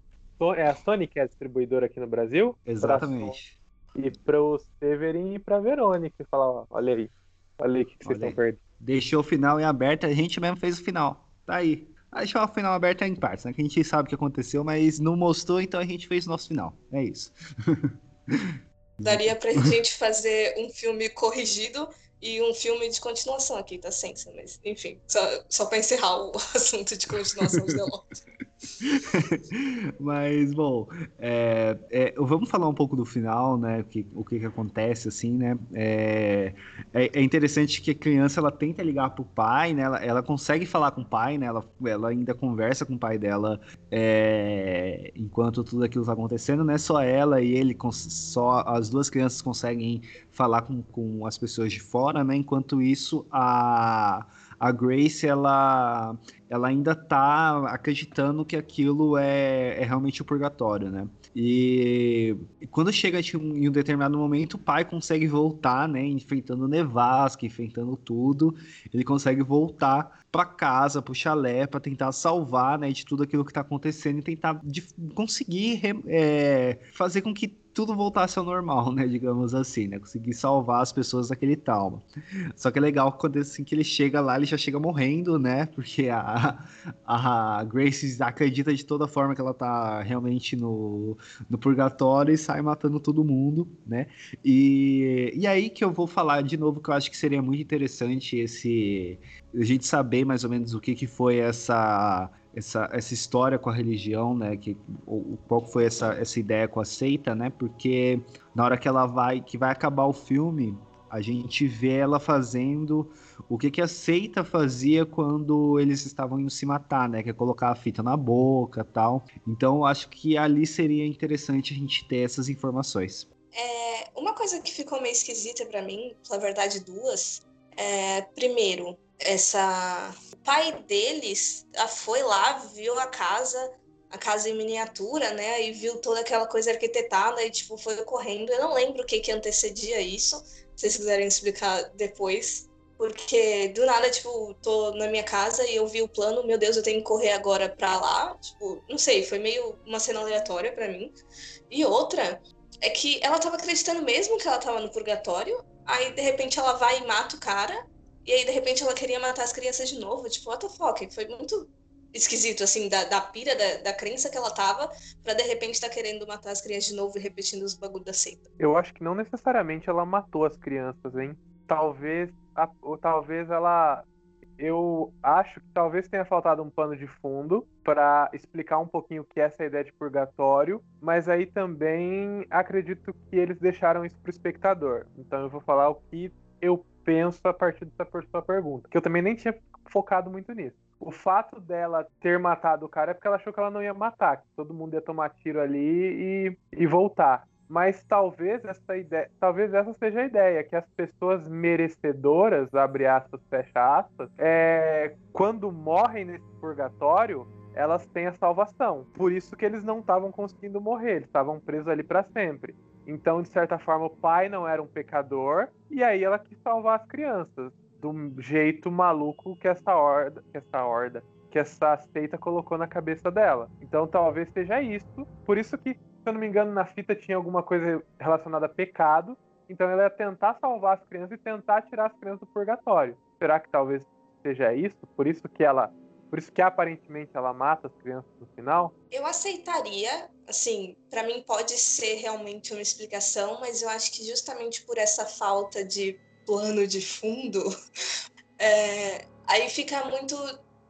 [0.56, 2.56] É a Sony que é a distribuidora aqui no Brasil?
[2.66, 3.58] Exatamente.
[3.92, 4.06] Pra...
[4.06, 6.16] E pro Severin e pra Verônica.
[6.20, 7.10] E falar, ó, olha aí.
[7.58, 8.60] Olha aí o que, que vocês estão perdendo.
[8.78, 11.26] Deixou o final em aberto, a gente mesmo fez o final.
[11.46, 11.88] Tá aí.
[12.14, 13.52] Deixou o final aberto em partes, né?
[13.52, 16.30] Que a gente sabe o que aconteceu, mas não mostrou, então a gente fez o
[16.30, 16.76] nosso final.
[16.92, 17.32] É isso.
[18.98, 21.88] Daria pra gente fazer um filme corrigido
[22.20, 26.32] e um filme de continuação aqui, tá sensa, mas enfim, só, só pra encerrar o
[26.54, 28.24] assunto de continuação de The Lost.
[30.00, 30.88] Mas, bom,
[31.18, 33.82] é, é, vamos falar um pouco do final, né?
[33.82, 35.58] Que, o que, que acontece, assim, né?
[35.74, 36.54] É,
[36.92, 39.82] é, é, interessante que a criança, ela tenta ligar pro pai, né?
[39.82, 41.46] Ela, ela consegue falar com o pai, né?
[41.46, 46.78] Ela, ela ainda conversa com o pai dela é, enquanto tudo aquilo tá acontecendo, né?
[46.78, 50.00] Só ela e ele, só as duas crianças conseguem
[50.30, 52.36] falar com, com as pessoas de fora, né?
[52.36, 54.26] Enquanto isso, a
[54.58, 56.16] a Grace ela,
[56.48, 61.08] ela ainda tá acreditando que aquilo é, é realmente o purgatório, né?
[61.34, 66.04] E, e quando chega tipo, em um determinado momento, o pai consegue voltar, né?
[66.04, 68.54] Enfrentando nevasca, enfrentando tudo,
[68.92, 73.44] ele consegue voltar para casa, para o chalé, para tentar salvar, né, de tudo aquilo
[73.44, 74.82] que está acontecendo e tentar de,
[75.14, 79.06] conseguir é, fazer com que tudo voltasse ao normal, né?
[79.06, 79.98] Digamos assim, né?
[79.98, 82.02] Conseguir salvar as pessoas daquele trauma.
[82.56, 85.66] Só que é legal quando assim que ele chega lá, ele já chega morrendo, né?
[85.66, 86.64] Porque a,
[87.06, 91.18] a Grace acredita de toda forma que ela tá realmente no,
[91.50, 94.06] no purgatório e sai matando todo mundo, né?
[94.42, 97.60] E, e aí que eu vou falar de novo que eu acho que seria muito
[97.60, 99.18] interessante esse
[99.54, 103.68] a gente saber mais ou menos o que, que foi essa essa, essa história com
[103.68, 104.56] a religião, né?
[104.56, 104.76] Que,
[105.06, 107.50] o, qual foi essa, essa ideia com a seita, né?
[107.50, 108.18] Porque
[108.54, 110.76] na hora que ela vai, que vai acabar o filme,
[111.10, 113.10] a gente vê ela fazendo
[113.48, 117.22] o que, que a seita fazia quando eles estavam indo se matar, né?
[117.22, 119.24] Que é colocar a fita na boca tal.
[119.46, 123.28] Então, acho que ali seria interessante a gente ter essas informações.
[123.52, 127.42] É, uma coisa que ficou meio esquisita para mim, na verdade, duas.
[127.76, 130.14] É, primeiro, essa
[130.46, 133.72] pai deles foi lá, viu a casa,
[134.08, 135.60] a casa em miniatura, né?
[135.64, 138.50] E viu toda aquela coisa arquitetada e, tipo, foi correndo.
[138.52, 140.38] Eu não lembro o que, que antecedia isso.
[140.76, 142.70] Se vocês quiserem explicar depois.
[142.96, 146.76] Porque do nada, tipo, tô na minha casa e eu vi o plano, meu Deus,
[146.76, 148.34] eu tenho que correr agora pra lá.
[148.40, 151.12] Tipo, não sei, foi meio uma cena aleatória para mim.
[151.70, 152.40] E outra
[152.80, 155.62] é que ela tava acreditando mesmo que ela tava no purgatório.
[155.84, 157.86] Aí, de repente, ela vai e mata o cara
[158.26, 160.28] E aí, de repente, ela queria matar as crianças de novo.
[160.28, 161.14] Tipo, what the fuck?
[161.14, 161.68] Foi muito
[162.12, 164.90] esquisito, assim, da, da pira, da, da crença que ela tava,
[165.22, 168.06] pra de repente estar tá querendo matar as crianças de novo e repetindo os bagulhos
[168.06, 168.50] da seita.
[168.58, 171.36] Eu acho que não necessariamente ela matou as crianças, hein?
[171.66, 174.02] Talvez, a, ou talvez ela
[174.58, 179.24] eu acho que talvez tenha faltado um pano de fundo para explicar um pouquinho o
[179.24, 184.28] que é essa ideia de purgatório, mas aí também acredito que eles deixaram isso para
[184.28, 185.06] o espectador.
[185.18, 189.00] Então eu vou falar o que eu penso a partir dessa sua pergunta, que eu
[189.00, 189.54] também nem tinha
[189.86, 190.76] focado muito nisso.
[190.98, 193.94] O fato dela ter matado o cara é porque ela achou que ela não ia
[193.94, 197.46] matar, que todo mundo ia tomar tiro ali e, e voltar.
[197.68, 203.40] Mas talvez essa ideia, talvez essa seja a ideia, que as pessoas merecedoras, abre aspas,
[203.48, 209.06] fecha aspas, é, quando morrem nesse purgatório, elas têm a salvação.
[209.14, 212.74] Por isso que eles não estavam conseguindo morrer, eles estavam presos ali para sempre.
[213.06, 217.00] Então, de certa forma, o pai não era um pecador, e aí ela quis salvar
[217.00, 222.76] as crianças do jeito maluco que essa horda, que essa horda, que essa seita colocou
[222.76, 223.70] na cabeça dela.
[223.80, 225.26] Então, talvez seja isso.
[225.44, 225.96] Por isso que
[226.26, 229.38] se eu não me engano, na fita tinha alguma coisa relacionada a pecado.
[229.70, 233.16] Então ela ia tentar salvar as crianças e tentar tirar as crianças do purgatório.
[233.38, 234.04] Será que talvez
[234.42, 235.06] seja isso?
[235.14, 235.88] Por isso que ela.
[236.28, 238.94] Por isso que aparentemente ela mata as crianças no final?
[239.10, 244.82] Eu aceitaria, assim, para mim pode ser realmente uma explicação, mas eu acho que justamente
[244.82, 247.62] por essa falta de plano de fundo,
[248.58, 250.36] é, aí fica muito,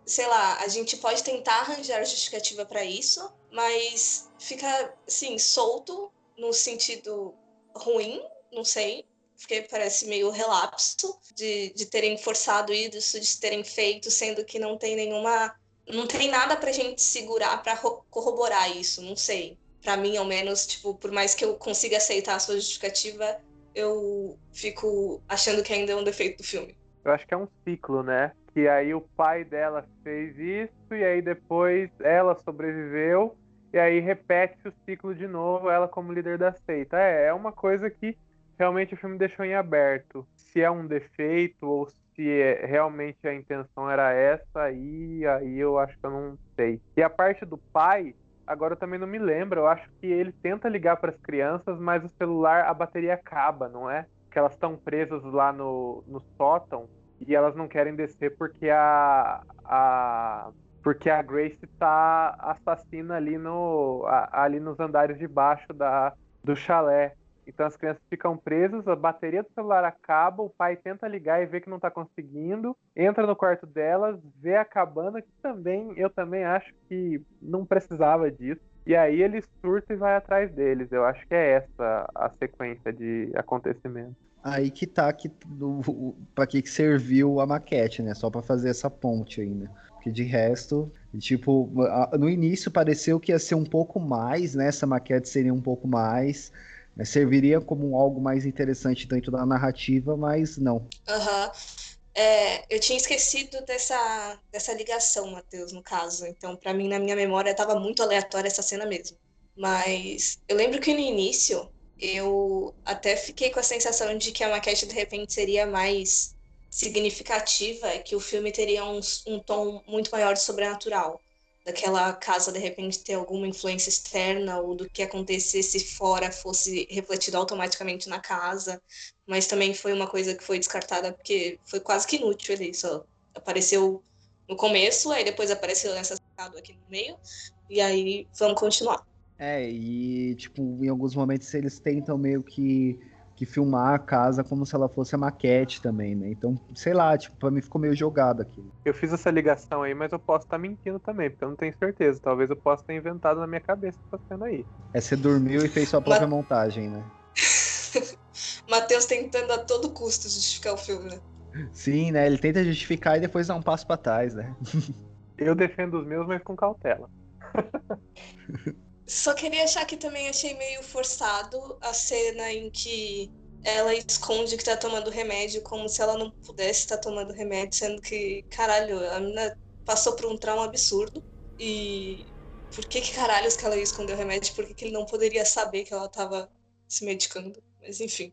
[0.04, 6.52] sei lá, a gente pode tentar arranjar justificativa para isso, mas fica, assim, solto no
[6.52, 7.34] sentido
[7.74, 8.22] ruim,
[8.52, 9.04] não sei,
[9.38, 14.76] porque parece meio relapso de, de terem forçado isso, de terem feito, sendo que não
[14.76, 15.54] tem nenhuma.
[15.88, 17.76] Não tem nada pra gente segurar para
[18.10, 19.56] corroborar isso, não sei.
[19.82, 23.38] Para mim, ao menos, tipo, por mais que eu consiga aceitar a sua justificativa,
[23.72, 26.76] eu fico achando que ainda é um defeito do filme.
[27.04, 28.32] Eu acho que é um ciclo, né?
[28.52, 33.36] Que aí o pai dela fez isso e aí depois ela sobreviveu
[33.72, 36.98] e aí repete o ciclo de novo, ela como líder da seita.
[36.98, 38.16] É, é uma coisa que
[38.58, 40.26] realmente o filme deixou em aberto.
[40.36, 45.78] Se é um defeito ou se é, realmente a intenção era essa, aí, aí eu
[45.78, 46.80] acho que eu não sei.
[46.96, 48.14] E a parte do pai,
[48.46, 49.60] agora eu também não me lembro.
[49.60, 53.68] Eu acho que ele tenta ligar para as crianças, mas o celular, a bateria acaba,
[53.68, 54.06] não é?
[54.30, 56.88] Que elas estão presas lá no, no sótão
[57.20, 60.50] e elas não querem descer porque a, a
[60.82, 66.12] porque a Grace tá assassina ali, no, ali nos andares de baixo da,
[66.44, 67.16] do chalé.
[67.46, 71.46] Então as crianças ficam presas, a bateria do celular acaba, o pai tenta ligar e
[71.46, 76.10] vê que não está conseguindo, entra no quarto delas, vê a cabana, que também eu
[76.10, 78.60] também acho que não precisava disso.
[78.86, 80.92] E aí ele surta e vai atrás deles.
[80.92, 84.14] Eu acho que é essa a sequência de acontecimentos.
[84.44, 85.28] Aí que tá que
[86.32, 88.14] para que, que serviu a maquete, né?
[88.14, 89.68] Só para fazer essa ponte ainda.
[89.94, 90.88] Porque de resto,
[91.18, 91.68] tipo,
[92.16, 94.68] no início pareceu que ia ser um pouco mais, né?
[94.68, 96.52] Essa maquete seria um pouco mais.
[97.04, 100.88] Serviria como algo mais interessante dentro da narrativa, mas não.
[101.08, 101.46] Aham.
[101.46, 101.52] Uhum.
[102.18, 106.24] É, eu tinha esquecido dessa, dessa ligação, Matheus, no caso.
[106.26, 109.18] Então, para mim, na minha memória, estava muito aleatória essa cena mesmo.
[109.54, 114.48] Mas eu lembro que no início eu até fiquei com a sensação de que a
[114.48, 116.34] maquete de repente seria mais
[116.70, 121.25] significativa que o filme teria um, um tom muito maior de sobrenatural.
[121.66, 127.36] Daquela casa, de repente, ter alguma influência externa ou do que acontecesse fora fosse refletido
[127.36, 128.80] automaticamente na casa.
[129.26, 132.72] Mas também foi uma coisa que foi descartada porque foi quase que inútil ali.
[132.72, 133.04] Só
[133.34, 134.00] apareceu
[134.48, 137.16] no começo, aí depois apareceu nessa aqui no meio.
[137.68, 139.02] E aí vamos continuar.
[139.38, 142.98] É, e tipo, em alguns momentos eles tentam meio que
[143.36, 146.30] que filmar a casa como se ela fosse a maquete também, né?
[146.30, 148.72] Então, sei lá, tipo, pra mim ficou meio jogado aquilo.
[148.82, 151.56] Eu fiz essa ligação aí, mas eu posso estar tá mentindo também, porque eu não
[151.56, 152.18] tenho certeza.
[152.22, 154.66] Talvez eu possa ter inventado na minha cabeça essa cena aí.
[154.94, 156.36] É, você dormiu e fez sua própria Ma...
[156.36, 157.04] montagem, né?
[158.70, 161.20] Matheus tentando a todo custo justificar o filme, né?
[161.72, 162.26] Sim, né?
[162.26, 164.56] Ele tenta justificar e depois dá um passo para trás, né?
[165.36, 167.08] eu defendo os meus, mas com cautela.
[169.08, 173.30] Só queria achar que também achei meio forçado a cena em que
[173.62, 177.78] ela esconde que tá tomando remédio como se ela não pudesse estar tá tomando remédio,
[177.78, 181.22] sendo que, caralho, a menina passou por um trauma absurdo.
[181.58, 182.26] E
[182.74, 184.54] por que que caralhos que ela ia esconder o remédio?
[184.54, 186.50] Por que, que ele não poderia saber que ela tava
[186.88, 187.62] se medicando?
[187.80, 188.32] Mas enfim.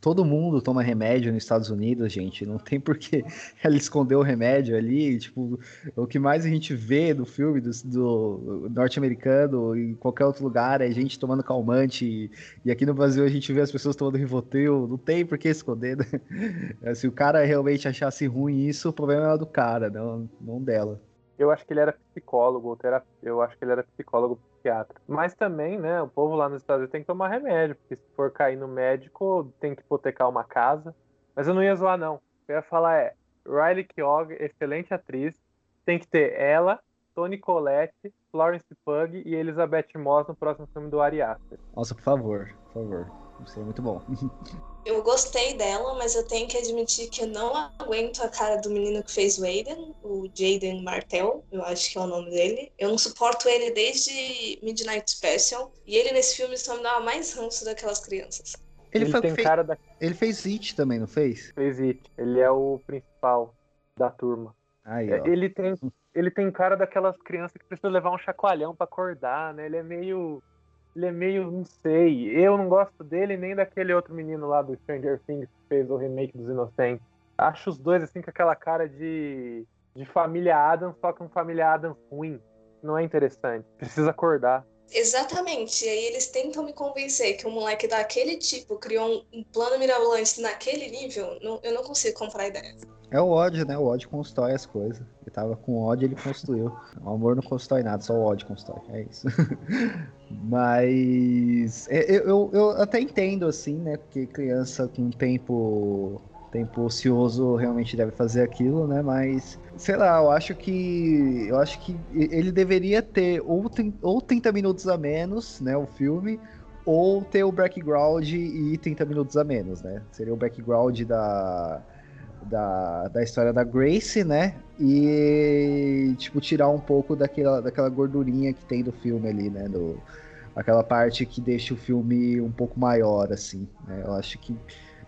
[0.00, 2.46] Todo mundo toma remédio nos Estados Unidos, gente.
[2.46, 3.24] Não tem por que
[3.62, 5.18] ela esconder o remédio ali.
[5.18, 5.58] Tipo,
[5.96, 10.80] o que mais a gente vê no filme do, do norte-americano em qualquer outro lugar
[10.80, 12.04] é gente tomando calmante.
[12.04, 12.30] E,
[12.64, 14.86] e, aqui no Brasil a gente vê as pessoas tomando Rivotril.
[14.88, 15.96] Não tem por que esconder.
[15.96, 16.94] Né?
[16.94, 21.00] Se o cara realmente achasse ruim isso, o problema é do cara, não, não dela.
[21.38, 22.76] Eu acho que ele era psicólogo,
[23.22, 25.00] eu acho que ele era psicólogo psiquiatra.
[25.06, 28.14] Mas também, né, o povo lá nos Estados Unidos tem que tomar remédio, porque se
[28.14, 30.94] for cair no médico, tem que hipotecar uma casa.
[31.34, 32.20] Mas eu não ia zoar, não.
[32.46, 33.14] Eu ia falar é,
[33.46, 35.34] Riley Keough, excelente atriz,
[35.84, 36.80] tem que ter ela,
[37.14, 41.58] Toni Collette, Florence Pugh e Elizabeth Moss no próximo filme do Ari Aster.
[41.74, 43.10] Nossa, por favor, por favor.
[43.44, 44.02] Isso é muito bom.
[44.88, 48.70] Eu gostei dela, mas eu tenho que admitir que eu não aguento a cara do
[48.70, 52.72] menino que fez o Aiden, o Jaden Martell, eu acho que é o nome dele.
[52.78, 57.34] Eu não suporto ele desde Midnight Special, e ele nesse filme só me dava mais
[57.34, 58.56] ranço daquelas crianças.
[58.90, 59.46] Ele, ele tem fez...
[59.46, 59.76] cara da...
[60.00, 61.52] Ele fez It também, não fez?
[61.54, 62.00] Fez It.
[62.16, 63.54] Ele é o principal
[63.94, 64.56] da turma.
[64.86, 65.76] Aí, é, ele tem
[66.14, 69.66] ele tem cara daquelas crianças que precisam levar um chacoalhão para acordar, né?
[69.66, 70.42] Ele é meio
[70.96, 72.30] ele é meio, não sei.
[72.36, 75.96] Eu não gosto dele nem daquele outro menino lá do Stranger Things que fez o
[75.96, 77.06] remake dos Inocentes.
[77.36, 79.64] Acho os dois assim com aquela cara de,
[79.94, 82.40] de família Adams, só que um família Adams ruim.
[82.82, 83.64] Não é interessante.
[83.76, 84.64] Precisa acordar.
[84.90, 85.84] Exatamente.
[85.84, 90.40] E aí eles tentam me convencer que um moleque daquele tipo criou um, plano mirabolante
[90.40, 91.38] naquele nível.
[91.42, 92.74] Não, eu não consigo comprar a ideia.
[93.10, 93.76] É o ódio, né?
[93.76, 95.00] O ódio constrói as coisas.
[95.22, 96.76] Ele tava com ódio, ele construiu.
[97.02, 98.80] O amor não constrói nada, só o ódio constrói.
[98.90, 99.26] É isso.
[100.30, 103.96] Mas é, eu, eu, eu, até entendo, assim, né?
[103.96, 106.20] Porque criança com tempo,
[106.52, 109.02] tempo ocioso realmente deve fazer aquilo, né?
[109.02, 111.46] Mas, sei lá, eu acho que.
[111.48, 113.70] Eu acho que ele deveria ter ou,
[114.02, 115.76] ou 30 minutos a menos, né?
[115.76, 116.40] O filme.
[116.84, 120.02] Ou ter o background e 30 minutos a menos, né?
[120.10, 121.82] Seria o background da
[122.46, 124.54] da, da história da Grace, né?
[124.78, 129.68] E, tipo, tirar um pouco daquela, daquela gordurinha que tem do filme ali, né?
[129.68, 130.00] Do,
[130.54, 133.68] aquela parte que deixa o filme um pouco maior, assim.
[133.86, 134.02] Né?
[134.04, 134.56] Eu acho que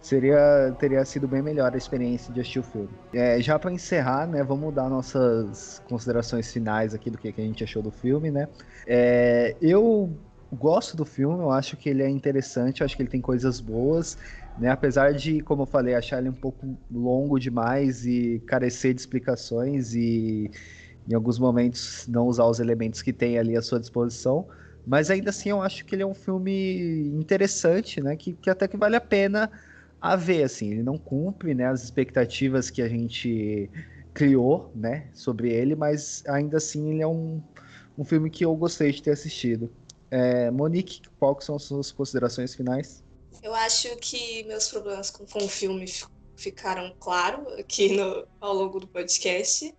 [0.00, 2.88] seria teria sido bem melhor a experiência de assistir o filme.
[3.12, 7.44] É, já para encerrar, né, vamos dar nossas considerações finais aqui do que, que a
[7.44, 8.48] gente achou do filme, né?
[8.86, 10.16] É, eu
[10.52, 13.60] gosto do filme, eu acho que ele é interessante, eu acho que ele tem coisas
[13.60, 14.16] boas.
[14.60, 14.68] Né?
[14.68, 19.94] Apesar de, como eu falei, achar ele um pouco longo demais e carecer de explicações
[19.94, 20.50] e
[21.08, 24.46] em alguns momentos não usar os elementos que tem ali à sua disposição,
[24.86, 28.16] mas ainda assim eu acho que ele é um filme interessante, né?
[28.16, 29.50] Que, que até que vale a pena
[30.00, 33.70] a ver, assim, ele não cumpre, né, as expectativas que a gente
[34.14, 37.42] criou, né, sobre ele, mas ainda assim ele é um,
[37.98, 39.70] um filme que eu gostei de ter assistido.
[40.10, 43.02] É, Monique, quais são as suas considerações finais?
[43.42, 45.86] Eu acho que meus problemas com, com o filme
[46.36, 49.74] ficaram claros aqui no, ao longo do podcast.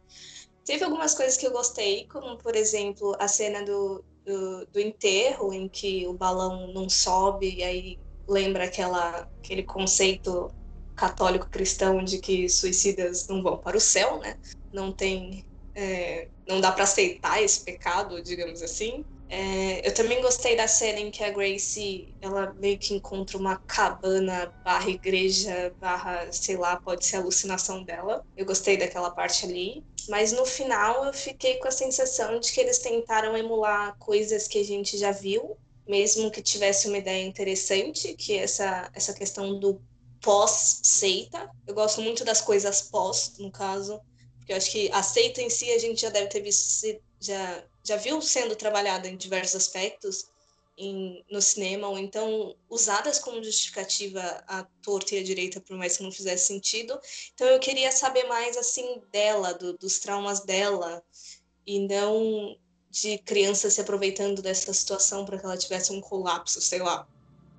[0.66, 5.54] Teve algumas coisas que eu gostei, como, por exemplo, a cena do, do, do enterro,
[5.54, 10.54] em que o balão não sobe, e aí lembra aquela, aquele conceito
[10.96, 14.38] católico cristão de que suicidas não vão para o céu, né?
[14.72, 15.44] Não tem.
[15.74, 19.04] É, não dá para aceitar esse pecado, digamos assim.
[19.34, 23.56] É, eu também gostei da cena em que a Grace ela meio que encontra uma
[23.66, 28.26] cabana barra igreja barra, sei lá, pode ser alucinação dela.
[28.36, 29.86] Eu gostei daquela parte ali.
[30.10, 34.60] Mas no final eu fiquei com a sensação de que eles tentaram emular coisas que
[34.60, 35.58] a gente já viu,
[35.88, 39.82] mesmo que tivesse uma ideia interessante, que essa, essa questão do
[40.22, 41.50] pós-seita.
[41.66, 44.02] Eu gosto muito das coisas pós, no caso,
[44.40, 46.86] porque eu acho que a seita em si a gente já deve ter visto,
[47.20, 50.28] já já viu sendo trabalhada em diversos aspectos
[50.78, 55.98] em, no cinema, ou então usadas como justificativa à torta e à direita, por mais
[55.98, 57.00] que não fizesse sentido.
[57.34, 61.04] Então eu queria saber mais assim dela, do, dos traumas dela,
[61.66, 62.58] e não
[62.90, 67.08] de criança se aproveitando dessa situação para que ela tivesse um colapso, sei lá,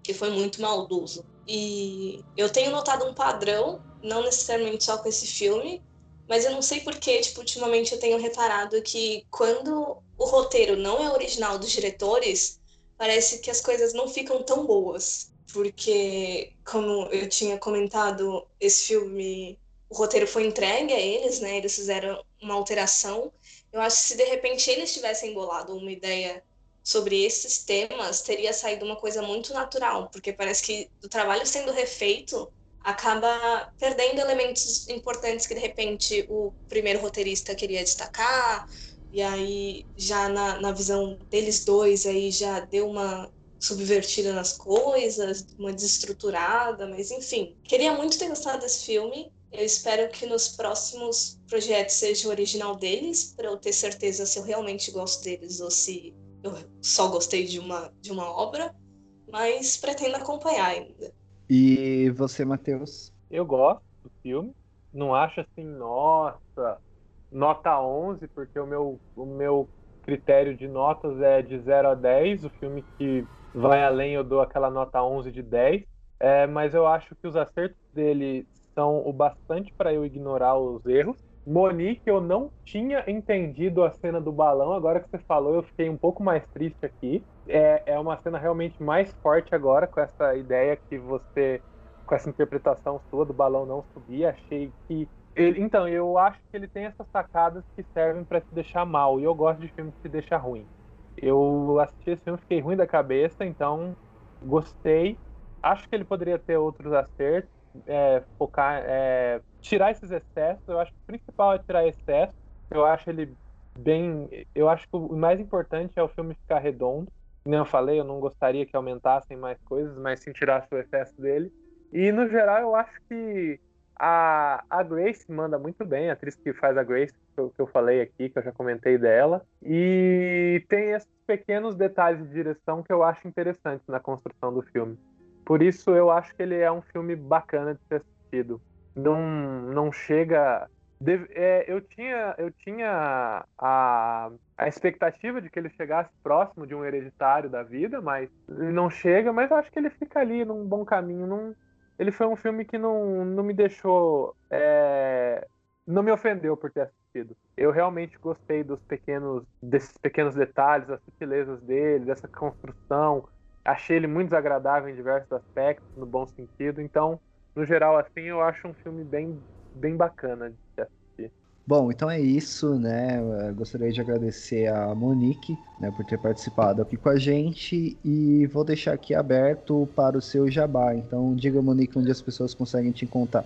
[0.03, 1.25] que foi muito maldoso.
[1.49, 5.83] E eu tenho notado um padrão, não necessariamente só com esse filme,
[6.29, 11.03] mas eu não sei porquê, tipo, ultimamente eu tenho reparado que quando o roteiro não
[11.03, 12.61] é original dos diretores,
[12.97, 15.33] parece que as coisas não ficam tão boas.
[15.53, 19.59] Porque, como eu tinha comentado, esse filme,
[19.89, 21.59] o roteiro foi entregue a eles, né?
[21.59, 23.33] Eles fizeram uma alteração.
[23.73, 26.43] Eu acho que se de repente eles tivessem bolado uma ideia
[26.83, 31.73] sobre esses temas, teria saído uma coisa muito natural, porque parece que o trabalho sendo
[31.73, 32.51] refeito
[32.81, 38.67] acaba perdendo elementos importantes que de repente o primeiro roteirista queria destacar,
[39.13, 45.47] e aí já na, na visão deles dois aí já deu uma subvertida nas coisas,
[45.57, 47.57] uma desestruturada, mas enfim.
[47.63, 49.31] Queria muito ter gostado desse filme.
[49.53, 54.39] Eu espero que nos próximos projetos seja o original deles, para eu ter certeza se
[54.39, 58.75] eu realmente gosto deles ou se eu só gostei de uma, de uma obra.
[59.31, 61.13] Mas pretendo acompanhar ainda.
[61.49, 63.13] E você, Matheus?
[63.31, 64.53] Eu gosto do filme.
[64.93, 66.81] Não acho assim, nossa,
[67.33, 69.69] nota 11, porque o meu, o meu
[70.03, 72.45] critério de notas é de 0 a 10.
[72.45, 73.25] O filme que
[73.55, 75.83] vai além eu dou aquela nota 11 de 10.
[76.21, 80.85] É, mas eu acho que os acertos dele são o bastante para eu ignorar os
[80.87, 81.17] erros.
[81.45, 84.73] Monique, eu não tinha entendido a cena do balão.
[84.73, 87.25] Agora que você falou, eu fiquei um pouco mais triste aqui.
[87.49, 91.61] É, é uma cena realmente mais forte agora, com essa ideia que você,
[92.07, 94.27] com essa interpretação sua do balão não subir.
[94.27, 98.47] Achei que ele, então, eu acho que ele tem essas sacadas que servem para te
[98.53, 99.19] deixar mal.
[99.19, 100.67] E eu gosto de filmes que te deixam ruim.
[101.17, 103.95] Eu assisti esse filme, fiquei ruim da cabeça, então
[104.43, 105.19] gostei.
[105.63, 107.51] Acho que ele poderia ter outros acertos,
[107.87, 110.63] é, focar, é, tirar esses excessos.
[110.67, 112.33] Eu acho que o principal é tirar excesso.
[112.71, 113.35] Eu acho ele
[113.79, 114.29] bem.
[114.55, 117.07] Eu acho que o mais importante é o filme ficar redondo.
[117.45, 121.13] Como eu falei, eu não gostaria que aumentassem mais coisas, mas sim tirasse o excesso
[121.19, 121.51] dele.
[121.93, 123.59] E no geral, eu acho que
[124.05, 127.61] a, a Grace manda muito bem, a atriz que faz a Grace, que eu, que
[127.61, 129.47] eu falei aqui, que eu já comentei dela.
[129.63, 134.99] E tem esses pequenos detalhes de direção que eu acho interessantes na construção do filme.
[135.45, 138.61] Por isso eu acho que ele é um filme bacana de ser assistido.
[138.97, 139.21] Não,
[139.73, 140.69] não chega.
[141.31, 146.85] é, eu tinha, eu tinha a, a expectativa de que ele chegasse próximo de um
[146.85, 150.85] hereditário da vida, mas não chega, mas eu acho que ele fica ali num bom
[150.85, 151.25] caminho.
[151.25, 151.55] Não,
[152.03, 154.37] ele foi um filme que não, não me deixou.
[154.51, 155.47] É,
[155.87, 157.37] não me ofendeu por ter assistido.
[157.57, 163.29] Eu realmente gostei dos pequenos, desses pequenos detalhes, das sutilezas dele, dessa construção.
[163.65, 166.81] Achei ele muito desagradável em diversos aspectos, no bom sentido.
[166.81, 167.21] Então,
[167.55, 169.41] no geral, assim, eu acho um filme bem,
[169.73, 170.59] bem bacana de
[171.65, 173.21] Bom, então é isso, né?
[173.49, 178.47] Eu gostaria de agradecer a Monique né, por ter participado aqui com a gente e
[178.49, 180.95] vou deixar aqui aberto para o seu jabá.
[180.95, 183.45] Então, diga, Monique, onde as pessoas conseguem te encontrar.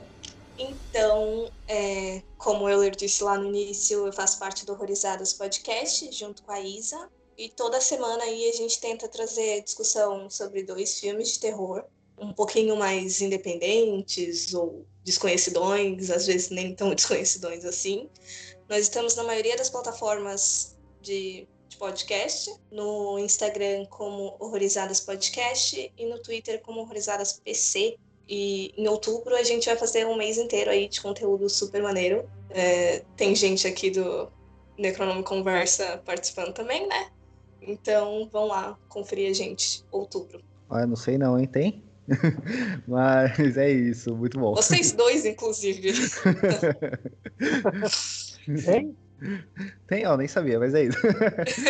[0.58, 6.42] Então, é, como Euler disse lá no início, eu faço parte do Horrorizadas Podcast, junto
[6.42, 7.08] com a Isa.
[7.36, 11.84] E toda semana aí a gente tenta trazer discussão sobre dois filmes de terror,
[12.18, 18.08] um pouquinho mais independentes ou desconhecidões, às vezes nem tão desconhecidões assim.
[18.68, 26.06] Nós estamos na maioria das plataformas de, de podcast, no Instagram como Horrorizadas Podcast e
[26.06, 27.96] no Twitter como Horrorizadas PC.
[28.28, 32.28] E em outubro a gente vai fazer um mês inteiro aí de conteúdo super maneiro.
[32.50, 34.28] É, tem gente aqui do
[34.76, 37.10] Necronome Conversa participando também, né?
[37.62, 40.42] Então vão lá conferir a gente, outubro.
[40.68, 41.46] Ah, não sei não, hein?
[41.46, 41.84] Tem?
[42.86, 44.54] Mas é isso, muito bom.
[44.54, 45.92] Vocês dois, inclusive.
[48.64, 48.96] Tem?
[49.86, 50.98] Tem, ó, nem sabia, mas é isso.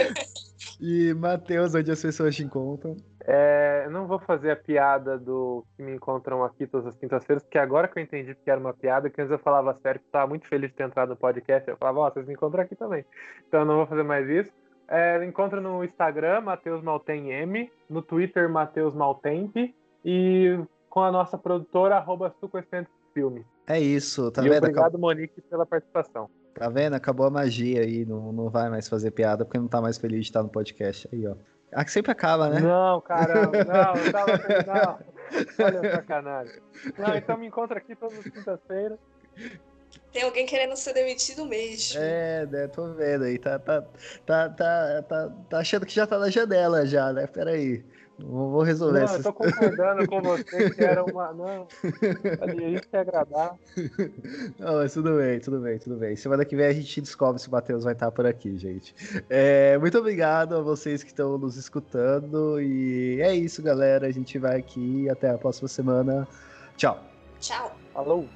[0.80, 2.97] e, Matheus, onde as pessoas te encontram?
[3.24, 7.43] É, eu não vou fazer a piada do que me encontram aqui todas as quintas-feiras,
[7.43, 10.07] porque agora que eu entendi que era uma piada, que antes eu falava sério, que
[10.07, 12.62] estava muito feliz de ter entrado no podcast, eu falava, ó, oh, vocês me encontram
[12.62, 13.05] aqui também.
[13.47, 14.53] Então eu não vou fazer mais isso.
[14.89, 19.57] É, encontra no Instagram, Matheus Maltem M, no Twitter, Matheus Maltemp,
[20.05, 22.34] e com a nossa produtora, arroba
[23.12, 23.47] Filme.
[23.66, 24.64] É isso, tá e vendo?
[24.64, 26.28] Obrigado, Monique, pela participação.
[26.55, 26.94] Tá vendo?
[26.94, 30.20] Acabou a magia aí, não, não vai mais fazer piada porque não tá mais feliz
[30.20, 31.09] de estar no podcast.
[31.12, 31.34] Aí, ó.
[31.72, 32.61] Ah, que sempre acaba, né?
[32.61, 34.32] Não, caramba, não, não tava
[34.66, 34.99] não.
[35.64, 36.62] Olha sacanagem.
[36.97, 38.99] Não, então me encontra aqui todas as quintas-feiras.
[40.12, 42.01] Tem alguém querendo ser demitido mesmo.
[42.01, 42.68] É, né?
[42.68, 43.38] Tô vendo aí.
[43.38, 43.82] Tá, tá,
[44.24, 47.26] tá, tá, tá, tá achando que já tá na janela já, né?
[47.26, 47.84] Peraí.
[48.19, 51.35] Vou resolver Não, eu tô concordando com você que era uma.
[51.35, 51.69] Não,
[52.41, 53.55] a gente quer agradar.
[54.59, 56.17] Não, mas tudo bem, tudo bem, tudo bem.
[56.17, 58.95] Semana que vem a gente descobre se o Matheus vai estar por aqui, gente.
[59.29, 62.59] É, muito obrigado a vocês que estão nos escutando.
[62.61, 64.07] E é isso, galera.
[64.07, 65.11] A gente vai aqui.
[65.11, 66.27] Até a próxima semana.
[66.77, 66.99] Tchau.
[67.39, 67.77] Tchau.
[67.93, 68.27] Falou.